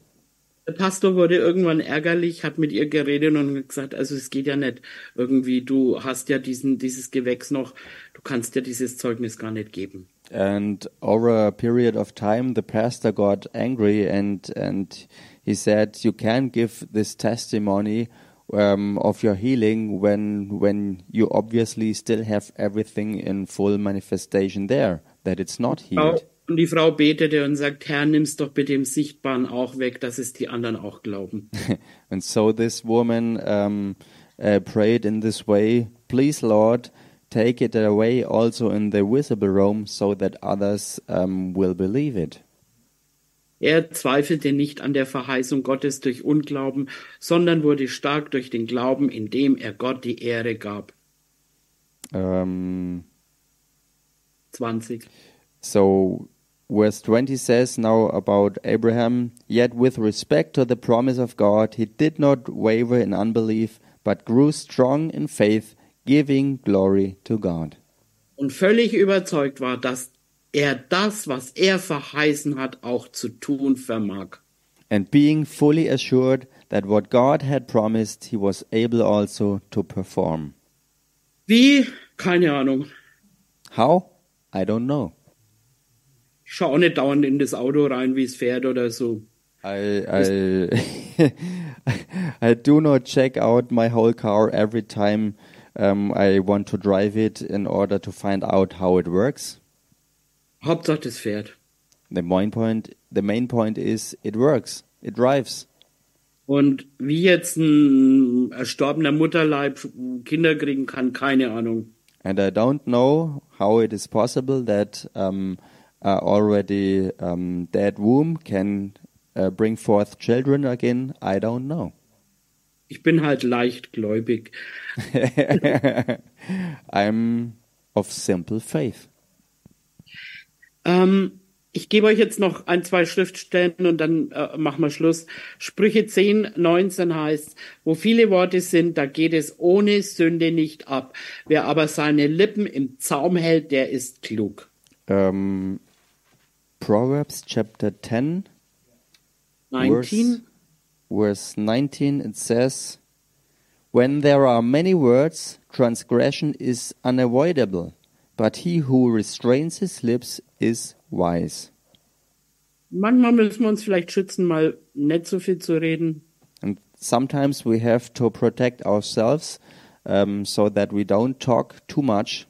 Der 0.68 0.74
Pastor 0.74 1.16
wurde 1.16 1.38
irgendwann 1.38 1.80
ärgerlich, 1.80 2.44
hat 2.44 2.60
mit 2.60 2.72
ihr 2.72 2.88
geredet 2.88 3.36
und 3.36 3.68
gesagt, 3.68 3.96
also 3.96 4.16
es 4.16 4.30
geht 4.30 4.46
ja 4.46 4.56
nicht 4.56 4.82
irgendwie, 5.16 5.62
du 5.64 6.04
hast 6.04 6.30
ja 6.30 6.38
diesen, 6.38 6.78
dieses 6.78 7.10
Gewächs 7.10 7.50
noch, 7.50 7.74
du 8.14 8.22
kannst 8.22 8.56
ja 8.56 8.62
dieses 8.62 8.98
Zeugnis 8.98 9.38
gar 9.38 9.52
nicht 9.52 9.74
geben. 9.74 10.08
And 10.32 10.90
over 11.02 11.48
a 11.48 11.52
period 11.52 11.98
of 11.98 12.14
time, 12.14 12.54
the 12.56 12.62
pastor 12.62 13.12
got 13.12 13.54
angry 13.54 14.08
and 14.08 14.50
and 14.56 15.08
he 15.44 15.54
said, 15.54 15.98
"You 16.06 16.14
can't 16.14 16.54
give 16.54 16.88
this 16.94 17.18
testimony 17.18 18.08
um, 18.48 18.98
of 19.00 19.24
your 19.24 19.36
healing 19.36 20.00
when 20.00 20.60
when 20.62 21.04
you 21.12 21.28
obviously 21.32 21.94
still 21.94 22.24
have 22.24 22.54
everything 22.56 23.20
in 23.20 23.46
full 23.46 23.78
manifestation 23.78 24.68
there, 24.68 25.02
that 25.26 25.40
it's 25.40 25.60
not 25.60 25.82
healed." 25.82 26.24
Und 26.48 26.58
die 26.58 26.68
Frau 26.68 26.92
betete 26.92 27.46
und 27.46 27.56
sagt, 27.56 27.88
Herr, 27.88 28.06
nimm's 28.06 28.36
doch 28.36 28.50
bitte 28.50 28.74
im 28.74 28.84
Sichtbaren 28.84 29.46
auch 29.46 29.78
weg, 29.78 30.02
dass 30.02 30.18
es 30.18 30.34
die 30.34 30.50
anderen 30.50 30.76
auch 30.76 31.02
glauben. 31.02 31.50
and 32.10 32.24
so 32.24 32.52
this 32.52 32.84
woman 32.84 33.38
um, 33.38 33.96
uh, 34.38 34.60
prayed 34.60 35.06
in 35.06 35.22
this 35.22 35.48
way, 35.48 35.88
"Please, 36.08 36.46
Lord." 36.46 36.92
Take 37.30 37.64
it 37.64 37.78
away 37.78 38.26
also 38.26 38.72
in 38.72 38.92
the 38.92 39.04
visible 39.04 39.48
realm, 39.48 39.88
so 39.88 40.14
that 40.14 40.36
others 40.44 41.02
um, 41.08 41.56
will 41.56 41.74
believe 41.74 42.18
it. 42.18 42.44
Er 43.62 43.92
zweifelte 43.92 44.52
nicht 44.52 44.82
an 44.82 44.94
der 44.94 45.06
Verheißung 45.06 45.64
Gottes 45.64 46.02
durch 46.02 46.26
Unglauben, 46.26 46.90
sondern 47.20 47.64
wurde 47.64 47.88
stark 47.88 48.32
durch 48.32 48.50
den 48.50 48.66
Glauben, 48.66 49.08
indem 49.08 49.56
er 49.56 49.72
Gott 49.72 50.04
die 50.04 50.22
Ehre 50.22 50.56
gab. 50.56 50.94
Um, 52.12 53.06
20. 54.52 55.08
So, 55.62 56.28
verse 56.70 57.02
20 57.02 57.36
says 57.38 57.78
now 57.78 58.08
about 58.08 58.58
Abraham, 58.64 59.32
yet 59.48 59.74
with 59.74 59.98
respect 59.98 60.54
to 60.56 60.66
the 60.66 60.76
promise 60.76 61.18
of 61.18 61.38
God, 61.38 61.76
he 61.76 61.86
did 61.86 62.18
not 62.20 62.50
waver 62.50 63.00
in 63.00 63.14
unbelief, 63.14 63.80
but 64.04 64.26
grew 64.26 64.52
strong 64.52 65.12
in 65.12 65.28
faith, 65.28 65.76
giving 66.06 66.58
glory 66.58 67.18
to 67.26 67.38
God. 67.38 67.78
Und 68.36 68.52
völlig 68.52 68.94
überzeugt 68.94 69.62
war, 69.62 69.78
dass 69.78 70.12
er 70.52 70.76
das, 70.76 71.28
was 71.28 71.52
er 71.52 71.78
verheißen 71.78 72.58
hat, 72.58 72.84
auch 72.84 73.08
zu 73.08 73.30
tun 73.30 73.76
vermag. 73.76 74.40
And 74.90 75.10
being 75.12 75.46
fully 75.46 75.88
assured 75.88 76.48
that 76.70 76.86
what 76.86 77.10
God 77.10 77.44
had 77.44 77.68
promised, 77.68 78.26
he 78.26 78.36
was 78.36 78.66
able 78.74 79.02
also 79.02 79.62
to 79.70 79.84
perform. 79.84 80.54
Wie? 81.46 81.86
Keine 82.18 82.52
Ahnung. 82.54 82.88
How? 83.78 84.10
I 84.54 84.66
don't 84.66 84.86
know. 84.86 85.14
Ich 86.52 86.58
schaue 86.58 86.74
auch 86.74 86.78
nicht 86.78 86.98
dauernd 86.98 87.24
in 87.24 87.40
das 87.40 87.54
Auto 87.54 87.86
rein, 87.86 88.18
wie 88.18 88.26
es 88.26 88.36
fährt 88.36 88.66
oder 88.66 88.90
so. 88.90 89.22
I 89.64 90.04
I 90.06 90.70
I 92.42 92.56
do 92.56 92.82
not 92.82 93.06
check 93.06 93.38
out 93.38 93.72
my 93.72 93.90
whole 93.90 94.14
car 94.14 94.54
every 94.54 94.82
time 94.82 95.36
um, 95.80 96.12
I 96.14 96.42
want 96.46 96.68
to 96.68 96.78
drive 96.78 97.16
it 97.16 97.42
in 97.42 97.66
order 97.66 98.02
to 98.02 98.12
find 98.12 98.44
out 98.44 98.82
how 98.82 99.00
it 99.00 99.08
works. 99.08 99.62
Hauptsache 100.62 101.08
es 101.08 101.20
fährt. 101.20 101.54
The 102.10 102.22
main 102.22 102.52
point 102.52 102.98
the 103.10 103.22
main 103.22 103.48
point 103.48 103.78
is 103.78 104.18
it 104.22 104.36
works. 104.36 104.84
It 105.02 105.18
drives. 105.18 105.70
Und 106.48 106.86
wie 107.00 107.22
jetzt 107.22 107.56
ein 107.56 108.52
erstorbener 108.52 109.14
Mutterleib 109.14 109.88
Kinder 110.26 110.56
kriegen 110.56 110.86
kann, 110.86 111.14
keine 111.14 111.52
Ahnung. 111.52 111.94
And 112.26 112.40
I 112.40 112.52
don't 112.52 112.82
know 112.84 113.42
how 113.58 113.82
it 113.82 113.94
is 113.94 114.10
possible 114.10 114.62
that 114.66 115.10
um, 115.16 115.58
a 116.02 116.20
already 116.20 117.12
um, 117.20 117.66
dead 117.72 118.00
womb 118.00 118.38
can 118.38 118.94
uh, 119.36 119.50
bring 119.50 119.76
forth 119.76 120.20
children 120.20 120.66
again. 120.66 121.14
I 121.22 121.40
don't 121.40 121.68
know. 121.68 121.94
Ich 122.88 123.04
bin 123.04 123.22
halt 123.22 123.44
leichtgläubig. 123.44 124.52
I'm 126.92 127.54
of 127.96 128.12
simple 128.12 128.60
faith. 128.60 129.08
Ähm, 130.84 131.40
ich 131.74 131.88
gebe 131.88 132.08
euch 132.08 132.20
jetzt 132.20 132.40
noch 132.40 132.68
ein, 132.68 132.84
zwei 132.84 133.06
Schriftstellen 133.06 133.86
und 133.86 133.98
dann 133.98 134.32
äh, 134.32 134.58
machen 134.58 134.82
wir 134.82 134.90
Schluss. 134.90 135.26
Sprüche 135.58 136.06
10, 136.06 136.52
19 136.58 137.16
heißt, 137.16 137.56
wo 137.86 137.96
viele 137.96 138.30
Worte 138.30 138.60
sind, 138.60 138.98
da 138.98 139.06
geht 139.06 139.34
es 139.34 139.58
ohne 139.58 140.02
Sünde 140.02 140.52
nicht 140.52 140.90
ab. 140.90 141.16
Wer 141.48 141.66
aber 141.66 141.88
seine 141.88 142.28
Lippen 142.28 142.66
im 142.66 143.00
Zaum 143.00 143.38
hält, 143.38 143.72
der 143.72 143.90
ist 143.90 144.22
klug. 144.22 144.70
Um, 145.10 145.80
Proverbs 146.82 147.44
chapter 147.46 147.92
10, 147.92 148.48
19. 149.72 150.42
verse 151.12 151.56
19, 151.56 152.22
it 152.22 152.36
says, 152.36 152.98
When 153.92 154.22
there 154.22 154.48
are 154.48 154.64
many 154.64 154.96
words, 154.96 155.60
transgression 155.72 156.56
is 156.60 156.96
unavoidable, 157.04 157.94
but 158.36 158.58
he 158.58 158.80
who 158.80 159.12
restrains 159.12 159.78
his 159.78 160.04
lips 160.04 160.42
is 160.60 160.96
wise. 161.12 161.70
Manchmal 162.90 163.34
müssen 163.34 163.62
wir 163.62 163.70
uns 163.70 163.84
vielleicht 163.84 164.12
schützen, 164.12 164.46
mal 164.46 164.76
nicht 164.96 165.28
so 165.28 165.40
viel 165.40 165.60
zu 165.60 165.80
reden. 165.80 166.24
And 166.64 166.80
sometimes 166.96 167.64
we 167.64 167.80
have 167.80 168.12
to 168.16 168.32
protect 168.32 168.86
ourselves 168.88 169.60
um, 170.04 170.46
so 170.46 170.68
that 170.68 170.92
we 170.92 171.06
don't 171.06 171.40
talk 171.40 171.76
too 171.88 172.02
much. 172.02 172.48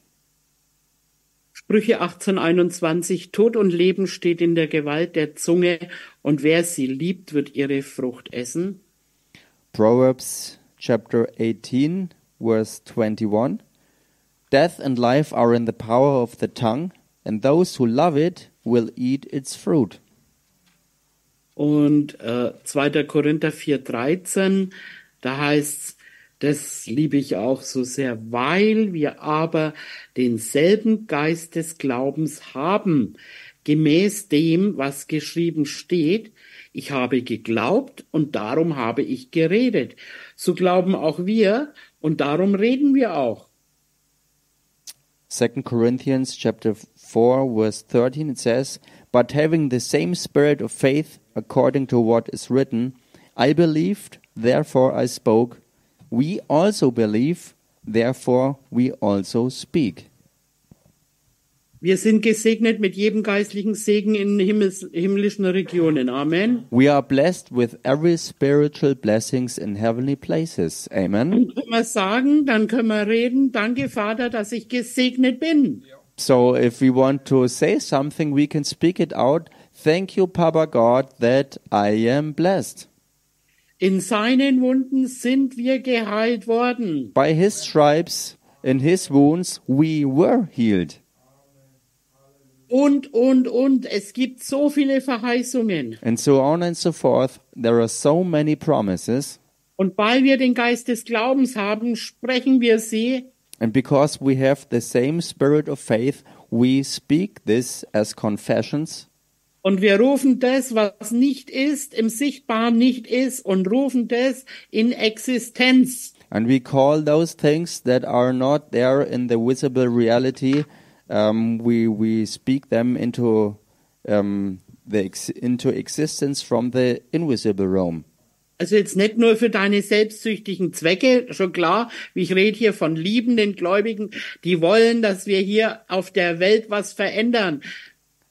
Sprüche 1.72 2.02
18, 2.02 2.38
21. 2.38 3.32
Tod 3.32 3.56
und 3.56 3.72
Leben 3.72 4.06
steht 4.06 4.42
in 4.42 4.56
der 4.56 4.68
Gewalt 4.68 5.16
der 5.16 5.38
Zunge 5.38 5.80
und 6.22 6.44
wer 6.44 6.66
sie 6.66 6.86
liebt, 6.86 7.34
wird 7.34 7.56
ihre 7.56 7.82
Frucht 7.82 8.34
essen. 8.34 8.82
Proverbs 9.72 10.60
chapter 10.78 11.30
18, 11.40 12.10
verse 12.42 12.82
21. 12.94 13.60
Death 14.52 14.82
and 14.82 15.00
life 15.00 15.34
are 15.34 15.56
in 15.56 15.66
the 15.66 15.72
power 15.72 16.22
of 16.22 16.36
the 16.42 16.50
tongue, 16.50 16.92
and 17.24 17.42
those 17.42 17.80
who 17.80 17.86
love 17.86 18.20
it 18.20 18.52
will 18.66 18.92
eat 18.98 19.26
its 19.32 19.56
fruit. 19.56 20.02
Und 21.56 22.20
äh, 22.20 22.52
2. 22.66 23.06
Korinther 23.06 23.54
4, 23.54 23.78
13, 23.78 24.74
da 25.22 25.38
heißt's, 25.38 25.96
das 26.42 26.88
liebe 26.88 27.18
ich 27.18 27.36
auch 27.36 27.62
so 27.62 27.84
sehr, 27.84 28.20
weil 28.32 28.94
wir 28.94 29.22
aber 29.22 29.74
denselben 30.18 31.06
Geist 31.06 31.56
des 31.56 31.78
Glaubens 31.78 32.56
haben, 32.56 33.14
gemäß 33.64 34.28
dem, 34.28 34.76
was 34.76 35.08
geschrieben 35.08 35.68
steht, 35.68 36.32
ich 36.74 36.90
habe 36.90 37.22
geglaubt 37.22 38.06
und 38.10 38.36
darum 38.36 38.76
habe 38.76 39.04
ich 39.04 39.30
geredet. 39.30 39.96
So 40.36 40.56
glauben 40.56 40.96
auch 40.96 41.28
wir 41.28 41.74
und 42.00 42.22
darum 42.22 42.56
reden 42.56 42.96
wir 42.96 43.16
auch. 43.18 43.48
2 45.28 45.62
Corinthians 45.62 46.36
chapter 46.36 46.74
4 46.76 47.52
verse 47.54 47.86
13 47.88 48.30
it 48.30 48.40
says, 48.40 48.80
"But 49.12 49.36
having 49.36 49.70
the 49.70 49.80
same 49.80 50.16
spirit 50.16 50.62
of 50.62 50.72
faith 50.72 51.20
according 51.36 51.88
to 51.90 52.04
what 52.04 52.28
is 52.30 52.50
written, 52.50 52.96
I 53.38 53.54
believed, 53.54 54.20
therefore 54.36 55.00
I 55.00 55.08
spoke. 55.08 55.61
We 56.12 56.40
also 56.48 56.92
believe, 56.92 57.56
therefore 57.84 58.58
we 58.70 58.94
also 59.02 59.50
speak." 59.50 60.12
Wir 61.84 61.98
sind 61.98 62.22
gesegnet 62.22 62.80
mit 62.80 62.96
jedem 62.96 63.24
geistlichen 63.24 63.74
Segen 63.74 64.14
in 64.14 64.38
Himmels, 64.38 64.88
himmlischen 64.94 65.46
Regionen. 65.46 66.10
Amen. 66.10 66.66
We 66.70 66.92
are 66.92 67.02
blessed 67.02 67.48
with 67.50 67.80
every 67.82 68.20
spiritual 68.20 68.94
blessings 68.94 69.58
in 69.58 69.76
heavenly 69.76 70.16
places. 70.16 70.88
Amen. 70.94 71.34
Und 71.34 71.56
können 71.56 71.72
wir 71.72 71.84
sagen, 71.84 72.46
dann 72.46 72.68
können 72.68 72.90
wir 72.90 73.08
reden, 73.08 73.52
danke 73.52 73.90
Vater, 73.90 74.30
dass 74.30 74.52
ich 74.52 74.70
gesegnet 74.70 75.40
bin. 75.40 75.82
So 76.18 76.56
if 76.56 76.82
we 76.82 76.94
want 76.94 77.26
to 77.26 77.48
say 77.48 77.80
something, 77.80 78.36
we 78.36 78.46
can 78.46 78.64
speak 78.64 79.00
it 79.00 79.16
out. 79.16 79.50
Thank 79.84 80.16
you, 80.16 80.28
Papa 80.28 80.68
God, 80.68 81.08
that 81.20 81.60
I 81.74 82.08
am 82.12 82.36
blessed. 82.36 82.91
In 83.82 84.00
seinen 84.00 84.62
Wunden 84.62 85.08
sind 85.08 85.58
wir 85.58 85.80
geheilt 85.80 86.46
worden. 86.46 87.12
By 87.16 87.34
his 87.34 87.66
stripes, 87.66 88.38
in 88.62 88.78
his 88.78 89.10
wounds, 89.10 89.60
we 89.66 90.06
were 90.06 90.48
healed. 90.52 91.02
Und, 92.68 93.12
und, 93.12 93.48
und. 93.48 93.88
Es 93.88 94.14
gibt 94.14 94.44
so 94.44 94.70
viele 94.70 95.02
Verheißungen. 95.02 95.98
And 96.04 96.20
so 96.20 96.40
on 96.44 96.62
and 96.62 96.78
so 96.78 96.92
forth. 96.92 97.40
There 97.60 97.80
are 97.80 97.88
so 97.88 98.24
many 98.24 98.56
promises. 98.56 99.40
Und 99.78 99.98
weil 99.98 100.24
wir 100.24 100.38
den 100.38 100.54
Geist 100.54 100.88
des 100.88 101.04
Glaubens 101.04 101.56
haben, 101.56 101.96
sprechen 101.96 102.62
wir 102.62 102.78
sie 102.78 103.32
And 103.60 103.74
because 103.74 104.20
we 104.22 104.36
have 104.36 104.68
the 104.70 104.82
same 104.82 105.22
spirit 105.22 105.68
of 105.68 105.80
faith, 105.80 106.24
we 106.52 106.84
speak 106.84 107.46
this 107.46 107.84
as 107.96 108.16
confessions. 108.16 109.08
Und 109.62 109.82
wir 109.82 110.00
rufen 110.00 110.40
das, 110.40 110.76
was 110.76 111.12
nicht 111.12 111.50
ist, 111.50 111.94
im 111.94 112.10
Sichtbaren 112.10 112.78
nicht 112.78 113.08
ist, 113.08 113.46
und 113.46 113.70
rufen 113.70 114.08
das 114.08 114.46
in 114.70 114.92
Existenz. 114.92 116.14
And 116.30 116.48
we 116.48 116.60
call 116.60 117.04
those 117.04 117.36
things 117.36 117.84
that 117.84 118.06
are 118.06 118.34
not 118.34 118.72
there 118.72 119.04
in 119.04 119.28
the 119.28 119.36
visible 119.36 119.88
reality, 119.88 120.64
um, 121.10 121.60
we, 121.60 121.88
we 121.88 122.26
speak 122.26 122.70
them 122.70 122.96
into, 122.96 123.58
um, 124.08 124.60
the 124.86 125.00
ex- 125.00 125.30
into 125.30 125.70
existence 125.70 126.42
from 126.42 126.72
the 126.72 127.02
invisible 127.12 127.68
realm. 127.68 128.06
Also 128.62 128.76
jetzt 128.76 128.96
nicht 128.96 129.18
nur 129.18 129.36
für 129.38 129.50
deine 129.50 129.82
selbstsüchtigen 129.82 130.72
Zwecke, 130.72 131.26
schon 131.32 131.52
klar, 131.52 131.90
ich 132.14 132.36
rede 132.36 132.56
hier 132.56 132.74
von 132.74 132.96
liebenden 132.96 133.56
Gläubigen, 133.56 134.12
die 134.44 134.62
wollen, 134.62 135.02
dass 135.02 135.26
wir 135.26 135.40
hier 135.40 135.82
auf 135.88 136.12
der 136.12 136.40
Welt 136.40 136.70
was 136.70 136.94
verändern. 136.94 137.62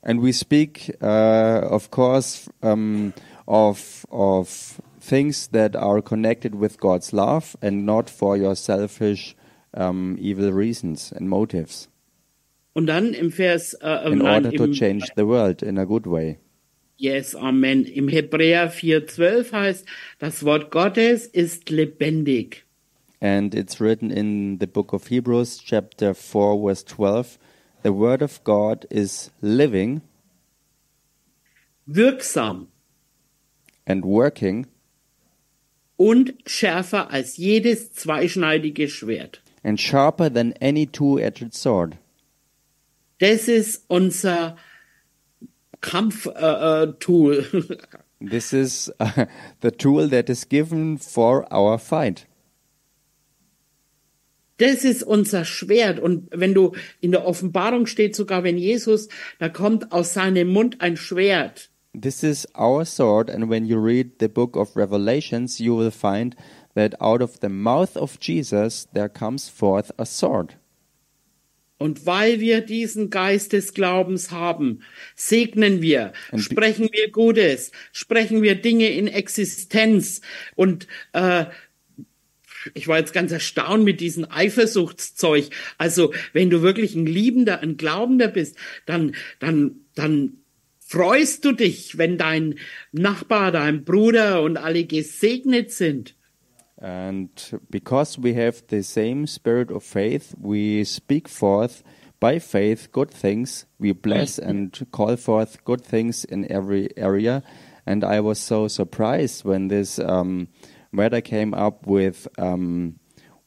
And 0.02 0.20
we 0.20 0.32
speak, 0.32 0.90
uh, 1.02 1.60
of 1.62 1.90
course, 1.90 2.48
um, 2.62 3.12
of, 3.46 4.06
of 4.10 4.80
things 5.00 5.48
that 5.48 5.76
are 5.76 6.00
connected 6.00 6.54
with 6.54 6.80
God's 6.80 7.12
love 7.12 7.56
and 7.60 7.84
not 7.84 8.08
for 8.08 8.36
your 8.36 8.54
selfish, 8.54 9.36
um, 9.74 10.16
evil 10.18 10.52
reasons 10.52 11.12
and 11.12 11.28
motives 11.28 11.88
Und 12.72 12.86
dann 12.86 13.14
im 13.14 13.32
Vers, 13.32 13.74
äh, 13.74 14.10
in 14.10 14.18
nein, 14.18 14.46
order 14.46 14.56
to 14.56 14.64
im, 14.64 14.72
change 14.72 15.06
the 15.16 15.26
world 15.26 15.62
in 15.62 15.78
a 15.78 15.84
good 15.84 16.06
way. 16.06 16.38
Yes, 16.96 17.34
Amen. 17.34 17.84
Im 17.84 18.08
Hebräer 18.08 18.70
4,12 18.70 19.52
heißt, 19.52 19.86
das 20.18 20.44
Wort 20.44 20.70
Gottes 20.70 21.26
ist 21.26 21.70
lebendig. 21.70 22.64
And 23.20 23.54
it's 23.54 23.80
written 23.80 24.10
in 24.10 24.58
the 24.60 24.66
book 24.66 24.92
of 24.92 25.08
Hebrews, 25.08 25.58
chapter 25.58 26.14
4, 26.14 26.58
verse 26.58 26.84
12 26.84 27.38
the 27.82 27.92
word 27.92 28.22
of 28.22 28.42
God 28.44 28.86
is 28.90 29.30
living 29.40 30.02
wirksam 31.86 32.66
and 33.86 34.04
working 34.04 34.66
und 35.96 36.34
schärfer 36.46 37.10
als 37.10 37.36
jedes 37.36 37.92
zweischneidige 37.92 38.88
Schwert. 38.88 39.42
and 39.62 39.78
sharper 39.78 40.30
than 40.30 40.54
any 40.62 40.86
two 40.86 41.18
edged 41.18 41.52
sword. 41.54 41.96
Das 43.18 43.48
ist 43.48 43.84
unser 43.88 44.56
Kampftool. 45.82 46.34
Äh, 46.36 46.82
äh, 46.84 46.92
Tool. 46.98 47.44
This 48.20 48.52
is 48.52 48.90
uh, 49.00 49.26
the 49.62 49.70
tool 49.70 50.08
that 50.08 50.28
is 50.30 50.46
given 50.48 50.98
for 50.98 51.46
our 51.52 51.78
fight. 51.78 52.26
Das 54.60 54.84
ist 54.84 55.02
unser 55.02 55.44
Schwert. 55.44 55.98
Und 55.98 56.28
wenn 56.32 56.52
du 56.54 56.72
in 57.00 57.12
der 57.12 57.24
Offenbarung 57.26 57.86
steht, 57.86 58.14
sogar 58.14 58.44
wenn 58.44 58.58
Jesus, 58.58 59.08
da 59.38 59.48
kommt 59.48 59.90
aus 59.90 60.12
seinem 60.12 60.48
Mund 60.48 60.80
ein 60.80 60.96
Schwert. 60.96 61.70
This 61.98 62.22
is 62.22 62.46
our 62.56 62.84
sword, 62.84 63.30
and 63.30 63.48
when 63.50 63.64
you 63.64 63.76
read 63.82 64.12
the 64.20 64.28
book 64.28 64.56
of 64.56 64.76
Revelations, 64.76 65.58
you 65.58 65.76
will 65.76 65.90
find 65.90 66.36
that 66.74 67.00
out 67.00 67.20
of 67.20 67.38
the 67.40 67.48
mouth 67.48 67.96
of 67.96 68.18
Jesus 68.20 68.86
there 68.94 69.08
comes 69.08 69.48
forth 69.48 69.90
a 69.98 70.04
sword. 70.04 70.56
Und 71.78 72.04
weil 72.04 72.40
wir 72.40 72.60
diesen 72.60 73.08
Geist 73.08 73.54
des 73.54 73.72
Glaubens 73.72 74.30
haben, 74.30 74.82
segnen 75.16 75.80
wir, 75.80 76.12
Und- 76.30 76.40
sprechen 76.40 76.90
wir 76.92 77.10
Gutes, 77.10 77.72
sprechen 77.90 78.42
wir 78.42 78.54
Dinge 78.56 78.90
in 78.90 79.06
Existenz. 79.08 80.20
Und 80.56 80.86
äh, 81.14 81.46
ich 82.74 82.88
war 82.88 82.98
jetzt 82.98 83.12
ganz 83.12 83.32
erstaunt 83.32 83.84
mit 83.84 84.00
diesem 84.00 84.26
Eifersuchtszeug. 84.30 85.50
Also 85.78 86.12
wenn 86.32 86.50
du 86.50 86.62
wirklich 86.62 86.94
ein 86.94 87.06
Liebender, 87.06 87.60
ein 87.60 87.76
Glaubender 87.76 88.28
bist, 88.28 88.56
dann, 88.86 89.14
dann, 89.38 89.80
dann 89.94 90.38
freust 90.78 91.44
du 91.44 91.52
dich, 91.52 91.98
wenn 91.98 92.18
dein 92.18 92.56
Nachbar, 92.92 93.52
dein 93.52 93.84
Bruder 93.84 94.42
und 94.42 94.56
alle 94.56 94.84
gesegnet 94.84 95.70
sind. 95.70 96.16
And 96.82 97.60
because 97.68 98.18
we 98.22 98.34
have 98.34 98.62
the 98.70 98.82
same 98.82 99.26
spirit 99.26 99.70
of 99.70 99.84
faith, 99.84 100.34
we 100.40 100.82
speak 100.84 101.28
forth 101.28 101.84
by 102.20 102.40
faith 102.40 102.90
good 102.90 103.10
things. 103.10 103.66
We 103.78 103.92
bless 103.92 104.38
and 104.38 104.86
call 104.90 105.16
forth 105.16 105.62
good 105.64 105.82
things 105.84 106.24
in 106.24 106.50
every 106.50 106.88
area. 106.96 107.42
And 107.86 108.02
I 108.02 108.20
was 108.20 108.38
so 108.38 108.66
surprised 108.66 109.44
when 109.44 109.68
this 109.68 109.98
um, 109.98 110.48
matter 110.92 111.20
came 111.20 111.54
up 111.54 111.86
with 111.86 112.28
um, 112.38 112.98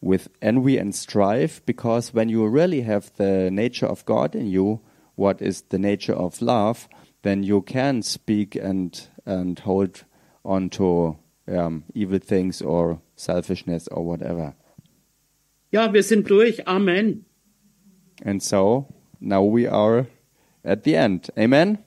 with 0.02 0.28
envy 0.42 0.78
and 0.78 0.94
strife, 0.94 1.62
because 1.66 2.14
when 2.14 2.30
you 2.30 2.46
really 2.46 2.82
have 2.82 3.12
the 3.16 3.50
nature 3.50 3.86
of 3.86 4.06
God 4.06 4.36
in 4.36 4.48
you, 4.48 4.82
what 5.16 5.42
is 5.42 5.62
the 5.70 5.78
nature 5.78 6.14
of 6.14 6.42
love, 6.42 6.90
then 7.22 7.44
you 7.44 7.62
can 7.62 8.02
speak 8.02 8.56
and 8.56 9.08
and 9.26 9.60
hold 9.60 10.04
on 10.44 10.70
to 10.70 11.18
um, 11.48 11.84
evil 11.94 12.20
things 12.20 12.62
or 12.62 13.00
selfishness 13.16 13.88
or 13.88 14.06
whatever. 14.06 14.56
Ja, 15.72 15.92
wir 15.92 16.04
sind 16.04 16.28
durch. 16.28 16.68
Amen. 16.68 17.26
And 18.24 18.44
so 18.44 18.88
now 19.20 19.42
we 19.42 19.68
are 19.68 20.08
at 20.64 20.84
the 20.84 20.96
end. 20.96 21.30
Amen. 21.38 21.80